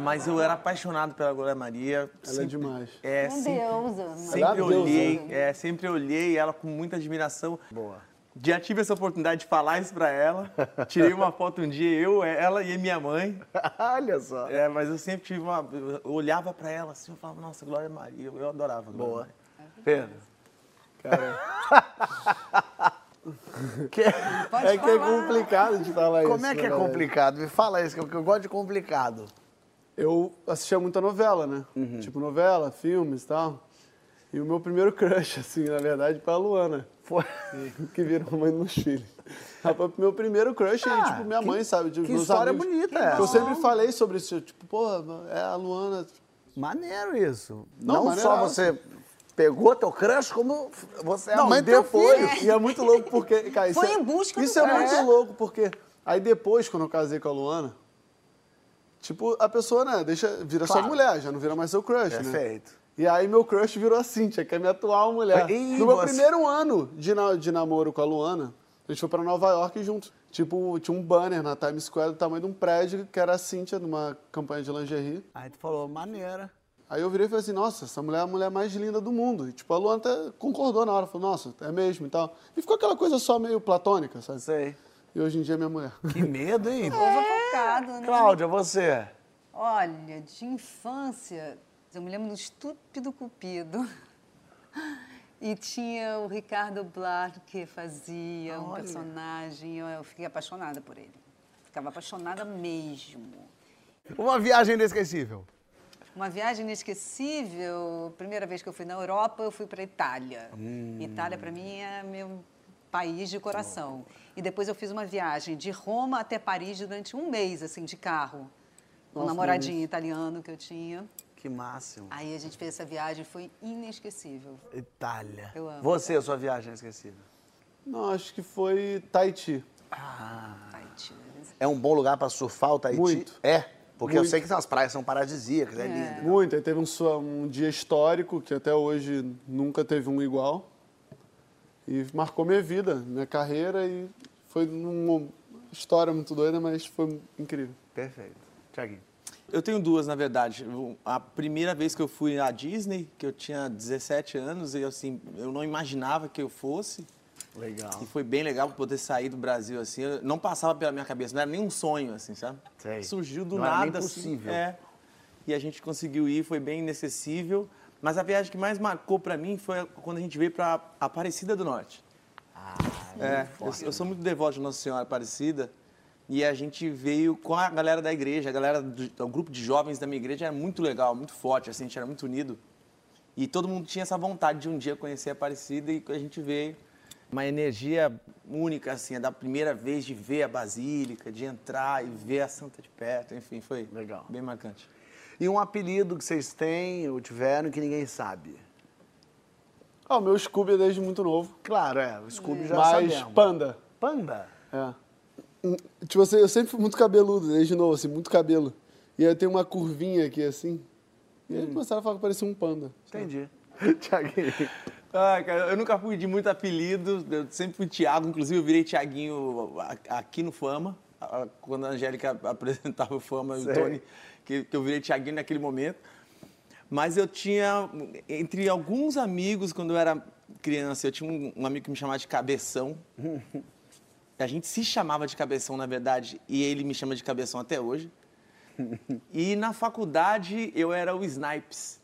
[0.05, 2.11] mas eu era apaixonado pela Glória Maria.
[2.27, 2.91] Ela é demais.
[3.03, 6.97] É, Meu sempre, Deus, Ela sempre é deusa, olhei, é, sempre olhei ela com muita
[6.97, 7.59] admiração.
[7.71, 7.99] Boa.
[8.41, 10.51] Já tive essa oportunidade de falar isso pra ela.
[10.89, 13.39] Tirei uma foto um dia, eu, ela e minha mãe.
[13.79, 14.49] Olha só.
[14.49, 15.69] É, mas eu sempre tive uma.
[15.73, 18.31] Eu olhava pra ela assim, eu falava, nossa, Glória Maria.
[18.35, 18.89] Eu, adorava.
[18.89, 19.21] a Glória Boa.
[19.21, 19.35] Maria.
[19.85, 20.15] Pedro.
[24.51, 26.33] Pode É que é complicado de falar isso.
[26.33, 26.83] Como é que é verdade.
[26.83, 27.39] complicado?
[27.39, 29.27] Me fala isso, que eu, que eu gosto de complicado.
[29.97, 31.65] Eu assistia muita novela, né?
[31.77, 32.01] Uhum.
[32.01, 33.69] Tipo novela, filmes e tal.
[34.33, 36.89] E o meu primeiro crush, assim, na verdade, foi a Luana.
[37.13, 37.25] Foi.
[37.95, 39.05] Que virou mãe dos meus filhos.
[39.63, 41.91] Ela foi o meu primeiro crush Ah, tipo, minha que- mãe, sabe?
[41.91, 42.67] De, que história amigos.
[42.67, 43.21] bonita Que essa.
[43.21, 44.41] Eu sempre falei sobre isso.
[44.41, 44.87] Tipo, pô,
[45.31, 46.07] é a Luana.
[46.57, 47.67] Maneiro isso.
[47.81, 48.79] Não, Não, só você
[49.37, 50.71] pegou teu crush, como
[51.03, 52.31] você é a Não, mãe do teu depois.
[52.31, 52.45] filho.
[52.45, 53.51] E é muito louco porque.
[53.51, 55.71] Cara, isso Foi é- em busca do Isso é muito louco, porque.
[56.05, 57.77] Aí depois, quando eu casei com a Luana,
[59.01, 60.83] tipo, a pessoa, né, deixa, vira Claro.
[60.83, 62.17] sua mulher, já não vira mais seu crush, né?
[62.19, 62.73] Perfeito.
[62.97, 65.51] E aí meu crush virou a Cíntia, que é minha atual mulher.
[65.51, 68.53] Ih, no meu você- primeiro ano de, na- de namoro com a Luana,
[68.87, 70.13] a gente foi pra Nova York juntos.
[70.31, 73.39] Tipo, tinha um banner na Times Square do tamanho de um prédio, que era a
[73.39, 75.25] Cíntia, numa campanha de lingerie.
[75.35, 76.51] Aí tu falou, maneira.
[76.89, 79.11] Aí eu virei e falei assim, nossa, essa mulher é a mulher mais linda do
[79.11, 79.49] mundo.
[79.49, 82.35] E tipo, a Luana até concordou na hora, falou, nossa, é mesmo e tal.
[82.55, 84.41] E ficou aquela coisa só meio platônica, sabe?
[84.41, 84.77] Sei.
[85.15, 85.93] E hoje em dia é minha mulher.
[86.13, 86.91] Que medo, hein?
[86.91, 88.07] Coisa focado, né?
[88.07, 89.07] Cláudia, você?
[89.55, 91.59] Olha, de infância,
[91.95, 93.89] eu me lembro do Estúpido Cupido.
[95.41, 101.15] E tinha o Ricardo Blar que fazia um personagem, eu, eu fiquei apaixonada por ele.
[101.65, 103.33] Ficava apaixonada mesmo.
[104.17, 105.45] Uma viagem inesquecível.
[106.15, 110.49] Uma viagem inesquecível, primeira vez que eu fui na Europa, eu fui para Itália.
[111.01, 112.45] Itália, para mim, é meu
[112.91, 114.05] país de coração.
[114.37, 117.97] E depois eu fiz uma viagem de Roma até Paris durante um mês, assim, de
[117.97, 118.49] carro.
[119.15, 121.05] Um namoradinho italiano que eu tinha.
[121.43, 122.07] Que máximo.
[122.09, 124.61] Aí a gente fez essa viagem, foi inesquecível.
[124.73, 125.51] Itália.
[125.57, 125.83] Eu amo.
[125.83, 127.19] Você, sua viagem inesquecível.
[127.85, 129.65] Não, acho que foi Tahiti.
[131.59, 133.01] É um bom lugar pra surfar o Tahiti?
[133.01, 133.41] Muito.
[133.43, 133.65] É?
[133.99, 134.31] Porque eu Muito.
[134.31, 136.23] sei que as praias são paradisíacas, é, lindo.
[136.23, 136.55] Muito.
[136.55, 140.71] Aí teve um, um dia histórico que até hoje nunca teve um igual.
[141.89, 144.09] E marcou minha vida, minha carreira e
[144.47, 145.27] foi uma
[145.73, 147.75] história muito doida, mas foi incrível.
[147.93, 148.37] Perfeito.
[148.73, 149.03] Tiaguinho.
[149.51, 150.67] Eu tenho duas, na verdade.
[151.05, 155.21] A primeira vez que eu fui à Disney, que eu tinha 17 anos, e assim,
[155.37, 157.07] eu não imaginava que eu fosse.
[157.57, 157.91] Legal.
[158.03, 160.03] E foi bem legal poder sair do Brasil, assim.
[160.03, 162.59] Eu não passava pela minha cabeça, não era nem um sonho, assim, sabe?
[162.79, 163.03] Sei.
[163.03, 164.41] Surgiu do Não era nem nada, assim.
[164.47, 164.77] É.
[165.47, 167.69] E a gente conseguiu ir, foi bem inacessível.
[168.01, 171.55] Mas a viagem que mais marcou pra mim foi quando a gente veio pra Aparecida
[171.55, 172.03] do Norte.
[173.19, 175.71] É, eu, eu sou muito devoto de Nossa Senhora Aparecida.
[176.33, 179.63] E a gente veio com a galera da igreja, a galera do o grupo de
[179.63, 182.59] jovens da minha igreja era muito legal, muito forte, assim, a gente era muito unido.
[183.37, 186.41] E todo mundo tinha essa vontade de um dia conhecer a Aparecida e a gente
[186.41, 186.75] veio.
[187.31, 188.11] Uma energia
[188.49, 192.49] única, assim, é da primeira vez de ver a Basílica, de entrar e ver a
[192.49, 194.25] Santa de perto, enfim, foi Legal.
[194.27, 194.89] bem marcante.
[195.39, 198.57] E um apelido que vocês têm ou tiveram que ninguém sabe?
[200.09, 201.59] Ah, o meu Scooby é desde muito novo.
[201.63, 202.19] Claro, é.
[202.21, 203.35] O Scooby já mas sabemos.
[203.35, 203.79] Panda.
[204.01, 204.49] Panda?
[204.73, 204.95] É.
[205.65, 205.77] Hum,
[206.09, 208.73] Tipo assim, eu sempre fui muito cabeludo, desde novo, assim, muito cabelo.
[209.19, 210.81] E aí tenho uma curvinha aqui, assim.
[211.49, 212.91] E aí começaram a falar que parecia um panda.
[213.09, 213.49] Entendi.
[214.01, 214.53] Tiaguinho.
[215.13, 218.83] Ah, cara, eu nunca fui de muito apelido, eu sempre fui Thiago, inclusive eu virei
[218.83, 220.97] Thiaguinho a- aqui no Fama,
[221.61, 223.75] quando a Angélica apresentava o Fama e o.
[223.75, 224.03] Tony,
[224.45, 225.99] que, que eu virei Thiaguinho naquele momento.
[226.89, 227.89] Mas eu tinha,
[228.29, 230.23] entre alguns amigos, quando eu era
[230.63, 232.97] criança, eu tinha um, um amigo que me chamava de Cabeção.
[234.43, 237.81] A gente se chamava de Cabeção, na verdade, e ele me chama de Cabeção até
[237.81, 238.11] hoje.
[239.33, 242.01] E na faculdade eu era o Snipes.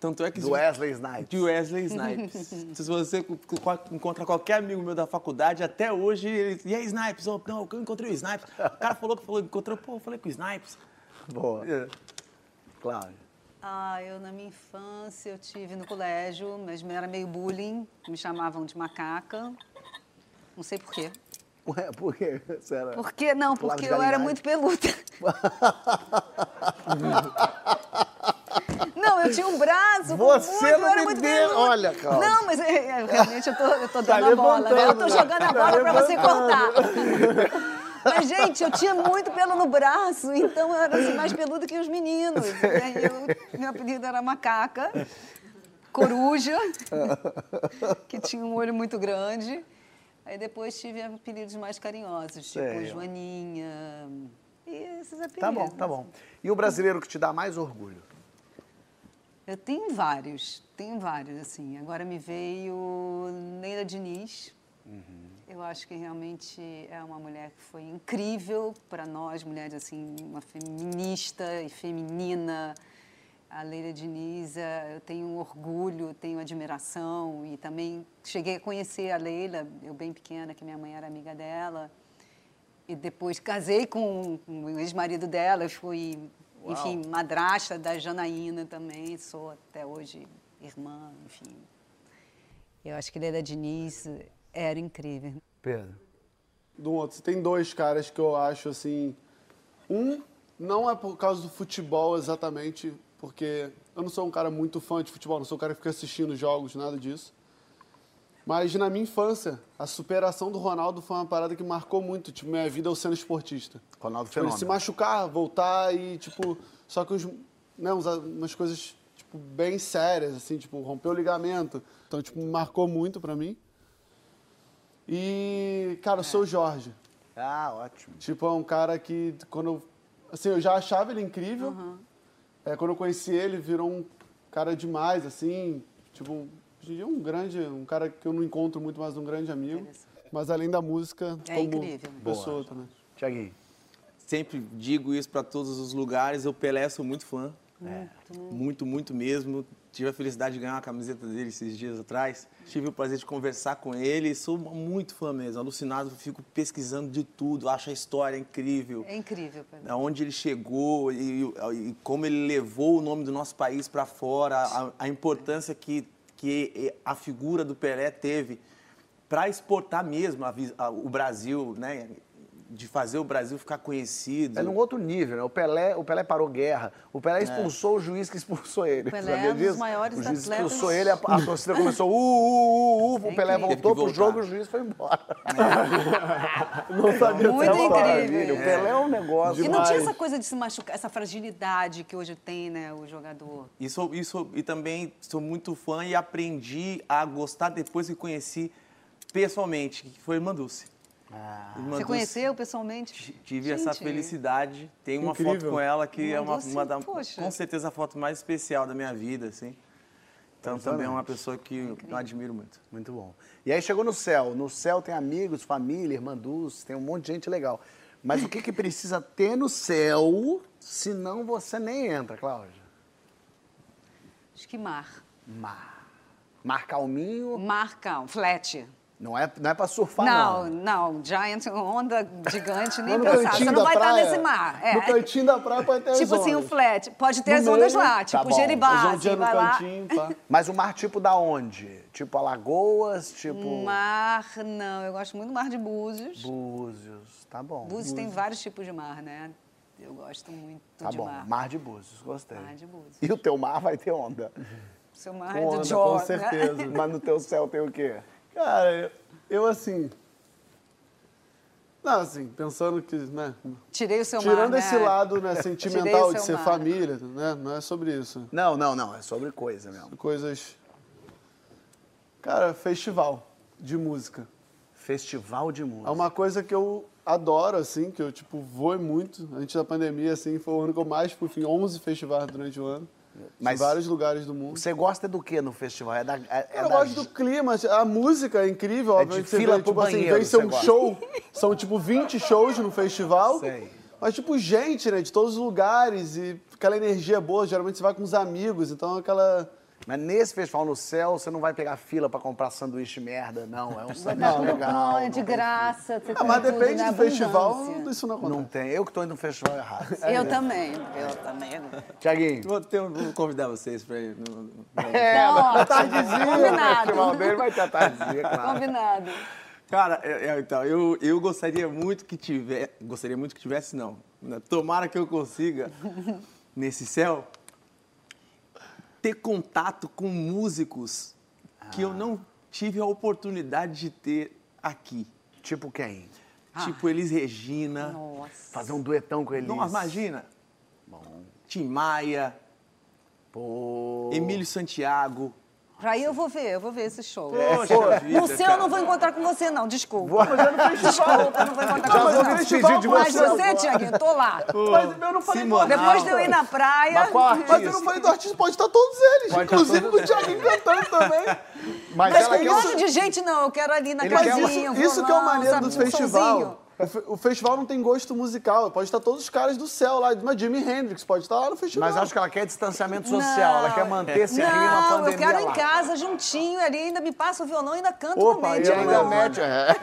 [0.00, 1.28] Tanto é que Do Wesley Snipes.
[1.28, 2.32] de Wesley Snipes.
[2.76, 6.84] Se você co- co- encontra qualquer amigo meu da faculdade, até hoje, ele, e aí,
[6.84, 7.26] Snipes?
[7.26, 8.44] Oh, não, eu encontrei o Snipes.
[8.58, 10.76] O cara falou que falou, encontrou, pô, eu falei com o Snipes.
[11.32, 11.64] Boa.
[12.80, 13.12] Claro.
[13.62, 18.64] Ah, eu na minha infância eu tive no colégio, mas era meio bullying, me chamavam
[18.64, 19.52] de macaca.
[20.56, 21.10] Não sei por quê.
[21.68, 22.40] Ué, por quê?
[22.60, 22.92] Será?
[22.92, 23.34] Por quê?
[23.34, 24.88] Não, Pulava porque eu era muito peluda.
[28.94, 30.16] Não, eu tinha um braço.
[30.16, 31.58] Você muito, eu não era me muito deu- peluda.
[31.58, 32.28] olha, Cláudia.
[32.28, 34.84] Não, mas é, é, realmente eu tô, eu tô Tá dando a bola, né?
[34.86, 35.08] Eu tô né?
[35.10, 36.70] jogando a Tá bola pra você cortar.
[38.04, 41.78] Mas, gente, eu tinha muito pelo no braço, então eu era assim, mais peluda que
[41.78, 42.46] os meninos.
[42.46, 44.92] E aí eu, meu apelido era macaca,
[45.92, 46.56] coruja,
[48.08, 49.64] que tinha um olho muito grande.
[50.26, 52.86] Aí depois tive apelidos mais carinhosos, tipo Sei.
[52.86, 54.10] Joaninha.
[54.66, 55.38] E esses apelidos.
[55.38, 56.06] Tá bom, tá bom.
[56.42, 58.02] E o brasileiro que te dá mais orgulho?
[59.46, 61.78] Eu tenho vários, tenho vários, assim.
[61.78, 64.52] Agora me veio Neila Diniz.
[65.48, 66.60] Eu acho que realmente
[66.90, 72.74] é uma mulher que foi incrível para nós, mulheres, assim, uma feminista e feminina.
[73.56, 79.16] A Leila Diniz, eh, eu tenho orgulho, tenho admiração e também cheguei a conhecer a
[79.16, 81.90] Leila, eu bem pequena, que minha mãe era amiga dela.
[82.86, 86.30] E depois casei com o ex-marido dela, eu fui,
[86.66, 90.28] enfim, madrasta da Janaína também, sou até hoje
[90.60, 91.56] irmã, enfim.
[92.84, 94.06] Eu acho que Leila Diniz
[94.52, 95.40] era incrível.
[95.62, 95.98] Pedro.
[96.76, 97.16] do outro.
[97.16, 99.16] Você tem dois caras que eu acho assim.
[99.88, 100.22] Um
[100.58, 105.02] não é por causa do futebol exatamente, porque eu não sou um cara muito fã
[105.02, 107.32] de futebol, não sou um cara que fica assistindo jogos, nada disso.
[108.44, 112.48] Mas na minha infância, a superação do Ronaldo foi uma parada que marcou muito, tipo,
[112.50, 113.82] minha vida eu sendo esportista.
[114.00, 116.56] Ronaldo Tipo, ele se machucar, voltar e, tipo,
[116.86, 117.26] só que os,
[117.76, 121.82] né, uns- umas coisas, tipo, bem sérias, assim, tipo, rompeu o ligamento.
[122.06, 123.56] Então, tipo, marcou muito pra mim.
[125.08, 126.94] E, cara, eu sou o Jorge.
[127.36, 128.14] Ah, ótimo.
[128.16, 129.82] Tipo, é um cara que, quando eu,
[130.32, 131.74] assim, eu já achava ele incrível.
[132.66, 134.04] É, quando eu conheci ele, virou um
[134.50, 135.80] cara demais, assim,
[136.12, 136.48] tipo, um-
[136.82, 139.24] hoje em dia é um grande, um cara que eu não encontro muito mais um
[139.24, 139.86] grande amigo.
[140.32, 142.10] Mas além da música, É como incrível.
[142.24, 142.88] pessoa também.
[143.16, 143.54] Tiaguinho.
[144.18, 147.54] Sempre digo isso para todos os lugares, eu Pelé sou muito fã.
[147.84, 148.08] É.
[148.50, 149.64] Muito, muito mesmo.
[149.96, 152.46] Tive a felicidade de ganhar uma camiseta dele esses dias atrás.
[152.66, 154.34] Tive o prazer de conversar com ele.
[154.34, 156.10] Sou muito fã mesmo, alucinado.
[156.10, 157.66] Fico pesquisando de tudo.
[157.66, 159.06] Acho a história incrível.
[159.08, 159.90] É incrível, Pedro.
[159.90, 164.58] Aonde ele chegou e, e como ele levou o nome do nosso país para fora,
[164.58, 168.60] a, a importância que, que a figura do Pelé teve
[169.30, 172.06] para exportar mesmo a a- o Brasil, né?
[172.68, 174.58] De fazer o Brasil ficar conhecido.
[174.58, 175.42] É num outro nível, né?
[175.42, 176.92] O Pelé, o Pelé parou guerra.
[177.12, 179.08] O Pelé expulsou o juiz que expulsou ele.
[179.08, 180.66] O Pelé é um dos maiores O juiz atletas.
[180.66, 184.38] expulsou ele, a, a torcida começou uh, uh, uh, uh, o Pelé voltou pro jogo
[184.38, 185.20] e o juiz foi embora.
[186.90, 187.90] Não sabia Muito incrível.
[187.90, 188.54] Maravilha.
[188.54, 189.64] O Pelé é um negócio.
[189.64, 193.06] E não tinha essa coisa de se machucar, essa fragilidade que hoje tem, né, o
[193.06, 193.68] jogador.
[193.78, 194.10] E, sou,
[194.54, 198.72] e, também sou muito fã e aprendi a gostar depois que conheci
[199.32, 200.54] pessoalmente, que foi Irmã
[201.30, 203.32] Irmã Você conheceu pessoalmente?
[203.44, 204.04] Tive essa Gente.
[204.04, 204.90] felicidade.
[205.02, 205.54] Tem uma Incrível.
[205.60, 207.42] foto com ela que Irmã é uma, Dulce, uma da, poxa.
[207.42, 209.76] com certeza a foto mais especial da minha vida, assim.
[210.60, 212.80] Então também é uma pessoa que eu admiro muito.
[212.90, 213.34] Muito bom.
[213.64, 214.54] E aí chegou no céu.
[214.54, 217.80] No céu tem amigos, família, irmã Dulce, tem um monte de gente legal.
[218.22, 222.82] Mas o que, que precisa ter no céu, senão você nem entra, Cláudia?
[224.54, 225.22] Acho que mar.
[225.46, 226.08] Mar.
[226.64, 228.84] Mar calminho, Mar calmo, flat.
[229.18, 231.12] Não é, não é pra surfar, Não, não.
[231.14, 233.52] não, Giant, onda gigante, nem No pensar.
[233.56, 234.80] Você não vai estar praia, nesse mar.
[234.84, 234.94] É.
[234.94, 236.68] No cantinho da praia pode ter as Tipo assim, o ondas.
[236.68, 237.10] flat.
[237.12, 238.48] Pode ter No as ondas meio, lá, tá tipo.
[238.48, 239.70] As Jeribá, ondinhas assim, no vai lá.
[239.70, 240.08] cantinho.
[240.48, 242.04] Mas o mar tipo da onde?
[242.12, 243.84] Tipo Alagoas, tipo...
[243.84, 246.42] Mar, não, eu gosto muito do mar de Búzios.
[246.42, 247.86] Búzios, tá bom.
[247.86, 249.50] Búzios tem vários tipos de mar, né?
[249.98, 251.46] Eu gosto muito Tá de bom, mar.
[251.48, 252.58] mar de Búzios, gostei.
[252.58, 253.16] Mar de Búzios.
[253.22, 254.52] E o teu mar vai ter onda.
[255.10, 256.86] O seu mar Com é do onda, com certeza.
[256.94, 258.20] Mas no teu céu tem o quê?
[258.56, 259.10] Cara, eu,
[259.50, 260.08] eu assim...
[262.02, 263.54] Não, assim, pensando que, né...
[263.92, 264.78] Tirei o seu mar, Tirando né?
[264.78, 266.64] esse lado né, sentimental de ser mar.
[266.64, 267.54] família, né?
[267.54, 268.48] Não é sobre isso.
[268.50, 270.16] Não, não, não, é sobre coisa mesmo.
[270.16, 270.74] Coisas...
[272.40, 273.46] Cara, festival
[273.78, 274.48] de música.
[274.94, 276.08] Festival de música.
[276.08, 279.46] É uma coisa que eu adoro, assim, que eu, tipo, vou muito.
[279.54, 281.32] Antes da pandemia, assim, foi o ano que eu mais.
[281.32, 283.06] Fui em 11 festivais durante o ano.
[283.60, 284.78] Mas- Em vários lugares do mundo.
[284.78, 286.14] Você gosta do que no festival?
[286.14, 289.22] É da, é, é eu da- gosto do clima, a música é incrível, É de
[289.22, 289.50] obviamente.
[289.50, 290.84] você fila vê, pro tipo assim, banheiro, vem ser você um gosta.
[290.86, 291.18] show,
[291.52, 293.60] são tipo 20 shows no festival.
[293.60, 293.90] Sei.
[294.20, 297.66] Mas, tipo, gente, né, de todos os lugares e aquela energia boa.
[297.66, 299.70] Geralmente você vai com os amigos, então aquela.
[300.06, 303.98] Mas nesse festival no céu, você não vai pegar fila pra comprar sanduíche merda, não.
[304.00, 304.92] É um sanduíche legal.
[304.92, 306.20] Não, é não de graça.
[306.20, 307.10] Você Ah, tem mas tudo, depende né?
[307.10, 308.84] do festival, isso não Não acontece.
[308.84, 308.92] tem.
[308.92, 310.16] Eu que tô indo no festival errado.
[310.28, 311.80] Eu também, eu também.
[312.20, 312.62] Tiaguinho.
[312.62, 314.36] Vou, ter, vou convidar vocês para ir.
[314.36, 317.36] no- no- É, Então, ó, O festival combinado.
[317.38, 318.72] dele vai ter a tardezinha, claro.
[318.74, 319.30] Combinado.
[319.90, 322.90] Cara, é- é, então, eu, eu gostaria muito que tivesse.
[323.02, 324.18] Gostaria muito que tivesse, não.
[324.42, 324.60] né?
[324.68, 325.90] Tomara que eu consiga,
[326.76, 327.44] nesse céu,
[329.22, 331.34] ter contato com músicos
[331.92, 335.26] que eu não tive a oportunidade de ter aqui.
[335.62, 336.28] Tipo quem?
[336.84, 338.12] Tipo Elis Regina.
[338.12, 338.72] Nossa.
[338.72, 339.66] Fazer um duetão com ele.
[339.66, 340.44] Não, imagina.
[341.66, 342.56] Tim Maia,
[343.50, 344.30] Pô.
[344.32, 345.52] Emílio Santiago.
[346.02, 347.50] Aí eu vou ver, eu vou ver esse show.
[347.52, 350.28] Poxa vida, no seu eu não vou encontrar com você, não, desculpa.
[350.28, 352.80] Vou- Mas é no Desculpa, eu não vou encontrar Já com você.
[352.82, 353.00] não.
[353.00, 353.48] de Mas você.
[353.48, 354.62] você, Tiaguinho, tô lá.
[354.90, 355.86] Mas eu não falei do Simona.
[355.86, 357.12] Depois de eu ir na praia.
[357.14, 359.52] Mas qual Mas eu não falei do artista, pode estar todos eles.
[359.54, 361.56] Pode inclusive todos o Thiaguinho cantando também.
[362.14, 363.62] Mas, Mas com um monte de gente, não.
[363.62, 366.82] Eu quero ali na Ele um- casinha, Isso, isso que é o maneiro do festival.
[366.98, 368.90] O, fe- o festival não tem gosto musical.
[368.90, 370.30] Pode estar todos os caras do céu lá.
[370.42, 372.08] Mas Jimi Hendrix pode estar lá no festival.
[372.08, 373.78] Mas acho que ela quer distanciamento social.
[373.80, 375.70] Ela quer manter esse clima Não, pandemia eu quero lá.
[375.70, 379.00] em casa, juntinho ali, ainda me passa o violão e ainda canto Opa, ainda meu
[379.00, 379.36] Ainda onda.
[379.36, 379.60] mete...
[379.60, 379.96] É.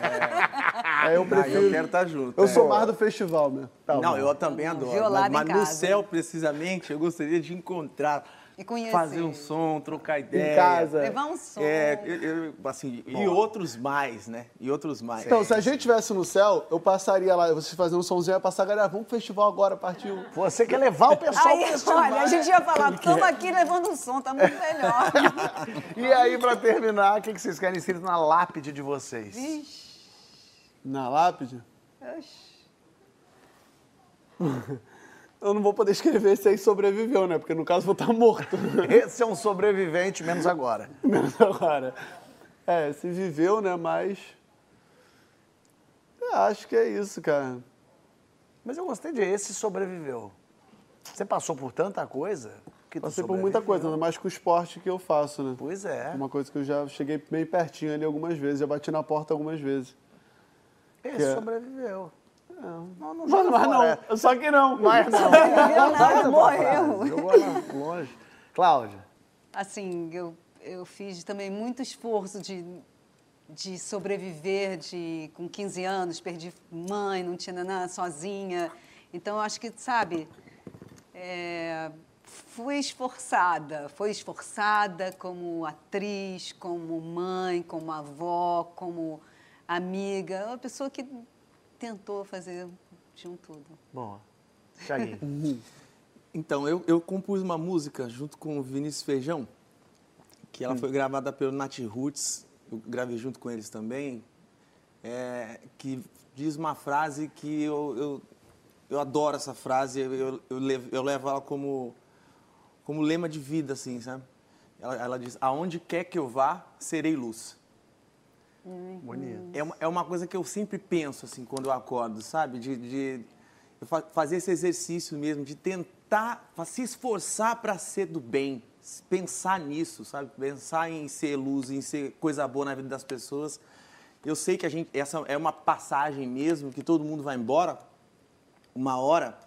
[1.08, 1.62] É, eu prefiro.
[1.64, 2.40] eu quero estar junto.
[2.40, 2.48] Eu é.
[2.48, 3.70] sou mais do festival mesmo.
[4.02, 4.92] não, eu também adoro.
[4.92, 8.24] Violada mas em mas no céu, precisamente, eu gostaria de encontrar,
[8.58, 8.92] E conhecer.
[8.92, 10.54] fazer um som, trocar ideia.
[10.54, 11.00] Em casa.
[11.02, 11.60] Levar um som.
[11.62, 14.46] É, eu, eu, assim, e outros mais, né?
[14.60, 15.26] E outros mais.
[15.26, 18.38] Então, se a gente estivesse no céu, eu passaria lá, vocês fazendo um somzinho, eu
[18.38, 20.24] ia passar, galera, vamos pro festival agora, partiu.
[20.36, 21.98] Você quer levar o pessoal Aí, pro festival.
[21.98, 25.12] olha, a gente ia falar, estamos aqui levando um som, tá muito melhor.
[25.98, 29.36] E aí, pra terminar, o que que vocês querem escrito na lápide de vocês?
[30.84, 31.62] Na lápide?
[32.02, 32.54] Oxi.
[35.44, 37.38] Eu não vou poder escrever se aí sobreviveu, né?
[37.38, 38.56] Porque no caso vou estar morto.
[38.90, 40.90] Esse é um sobrevivente, menos agora.
[41.04, 41.94] Menos agora.
[42.66, 43.76] É, se viveu, né?
[43.76, 44.18] Mas.
[46.22, 47.58] Eu acho que é isso, cara.
[48.64, 50.32] Mas eu gostei de esse sobreviveu.
[51.04, 52.54] Você passou por tanta coisa
[52.90, 55.56] que Passei por muita coisa, ainda mais com o esporte que eu faço, né?
[55.58, 56.12] Pois é.
[56.16, 59.34] Uma coisa que eu já cheguei bem pertinho ali algumas vezes, já bati na porta
[59.34, 59.94] algumas vezes.
[61.04, 62.12] Esse é- sobreviveu.
[62.64, 64.00] Não, não Mas, joga mas fora.
[64.10, 64.78] não, só que não.
[64.82, 65.32] Mas não.
[65.32, 67.08] Viveu nada, morreu.
[67.08, 67.32] Jogou
[67.74, 68.18] longe.
[68.54, 69.04] Cláudia,
[69.52, 72.66] Assim, eu, eu fiz também muito esforço de,
[73.50, 78.72] de sobreviver, de, com 15 anos, perdi mãe, não tinha nanã, sozinha.
[79.12, 80.28] Então, eu acho que, sabe,
[81.14, 81.92] é,
[82.24, 89.22] fui esforçada, fui esforçada como atriz, como mãe, como avó, como
[89.68, 91.06] amiga, uma pessoa que
[91.84, 92.66] tentou fazer
[93.14, 93.66] de um tudo.
[93.92, 94.20] Bom,
[94.88, 95.62] Thiaguinho.
[96.36, 99.48] Então, eu, eu compus uma música junto com o Vinícius Feijão,
[100.52, 104.24] que ela foi gravada pelo Nat Roots, eu gravei junto com eles também,
[105.04, 106.04] é, que
[106.34, 108.22] diz uma frase que eu, eu,
[108.90, 111.94] eu adoro essa frase, eu, eu, eu levo, eu levo ela como,
[112.84, 114.24] como lema de vida, assim, sabe?
[114.82, 117.56] Ela, ela diz, aonde quer que eu vá, serei luz.
[118.66, 119.50] Bonito.
[119.54, 122.60] É uma, é uma coisa que eu sempre penso, assim, quando eu acordo, sabe?
[122.60, 123.26] De, de
[124.14, 128.64] fazer esse exercício mesmo, de tentar se esforçar para ser do bem,
[129.10, 130.32] pensar nisso, sabe?
[130.40, 133.60] Pensar em ser luz, em ser coisa boa na vida das pessoas.
[134.26, 137.78] Eu sei que a gente, essa é uma passagem mesmo, que todo mundo vai embora
[138.74, 139.38] uma hora.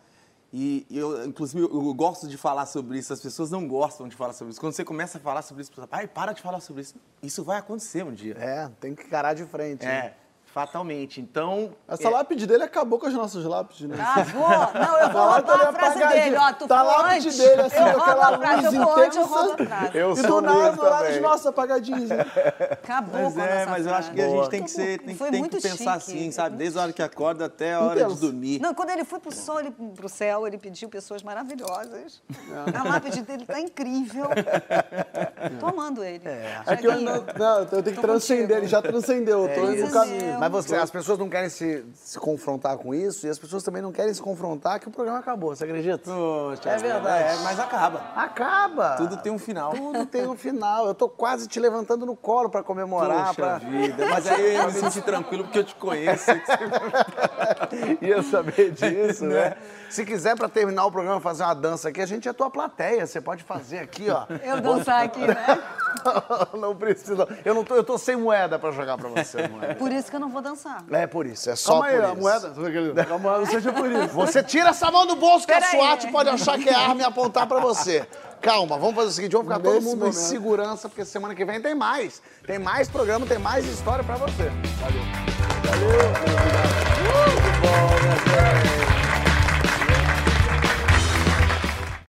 [0.58, 3.12] E eu, inclusive, eu, gosto de falar sobre isso.
[3.12, 4.58] As pessoas não gostam de falar sobre isso.
[4.58, 6.94] Quando você começa a falar sobre isso, você fala, pai, para de falar sobre isso.
[7.22, 8.34] Isso vai acontecer um dia.
[8.38, 9.84] É, tem que encarar de frente.
[9.84, 10.14] né?
[10.56, 11.20] É, fatalmente.
[11.20, 11.70] Então.
[11.86, 13.96] Essa é, lápide dele acabou com as nossas lápides, né?
[14.00, 14.48] Ah, vou.
[14.48, 16.52] Não, eu vou roubar tá a frase dele, ó.
[16.52, 17.38] Tu Tá foi a lápide antes.
[17.38, 19.38] dele, assim, eu aquela a frase, luz eu vou antes, eu intensa.
[19.40, 19.98] roubo a frase.
[19.98, 22.10] Eu e sou do nada, do lado de nossa, apagadinhos.
[22.10, 25.16] Acabou Mas com é, essa mas eu acho que a gente tem que ser, tem,
[25.16, 25.88] tem que pensar chique.
[26.18, 26.56] assim, sabe?
[26.56, 28.60] Desde a hora que acorda até a hora de dormir.
[28.60, 32.22] Não, quando ele foi pro sol, ele, pro céu, ele pediu pessoas maravilhosas.
[32.74, 34.26] A lápide dele tá incrível.
[35.60, 36.22] Tô amando ele.
[36.66, 39.72] É que eu, não, não, eu tenho que transcender, ele já transcendeu, eu tô É
[39.74, 40.45] indo no caminho.
[40.48, 43.82] Mas você, as pessoas não querem se, se confrontar com isso e as pessoas também
[43.82, 46.10] não querem se confrontar que o programa acabou, você acredita?
[46.10, 47.24] Poxa, É verdade.
[47.24, 48.02] É, mas acaba.
[48.14, 48.96] Acaba!
[48.96, 49.72] Tudo tem um final.
[49.72, 50.86] Tudo tem um final.
[50.86, 53.34] Eu tô quase te levantando no colo pra comemorar.
[53.34, 53.58] Poxa pra...
[53.58, 54.06] vida.
[54.06, 56.30] Mas aí eu me senti tranquilo porque eu te conheço.
[58.00, 59.56] Ia saber disso, né?
[59.88, 63.06] Se quiser, pra terminar o programa, fazer uma dança aqui, a gente é tua plateia.
[63.06, 64.26] Você pode fazer aqui, ó.
[64.42, 65.36] Eu dançar aqui, né?
[66.58, 67.26] não precisa.
[67.44, 69.74] Eu, não tô, eu tô sem moeda pra jogar pra você, moeda.
[69.74, 70.84] Por isso que eu não vou dançar.
[70.90, 72.10] É por isso, é só Calma por aí, isso.
[72.10, 73.14] a moeda.
[73.14, 74.08] A moeda não seja por isso.
[74.14, 75.70] Você tira essa mão do bolso que a Peraí.
[75.76, 78.06] SWAT pode achar que é arma e apontar pra você.
[78.40, 80.14] Calma, vamos fazer o seguinte, vamos ficar todo Nesse mundo momento.
[80.14, 82.20] em segurança, porque semana que vem tem mais.
[82.46, 84.50] Tem mais programa, tem mais história pra você.
[84.80, 85.02] Valeu.
[85.64, 86.10] Valeu.
[87.02, 88.85] Muito bom, minha gente.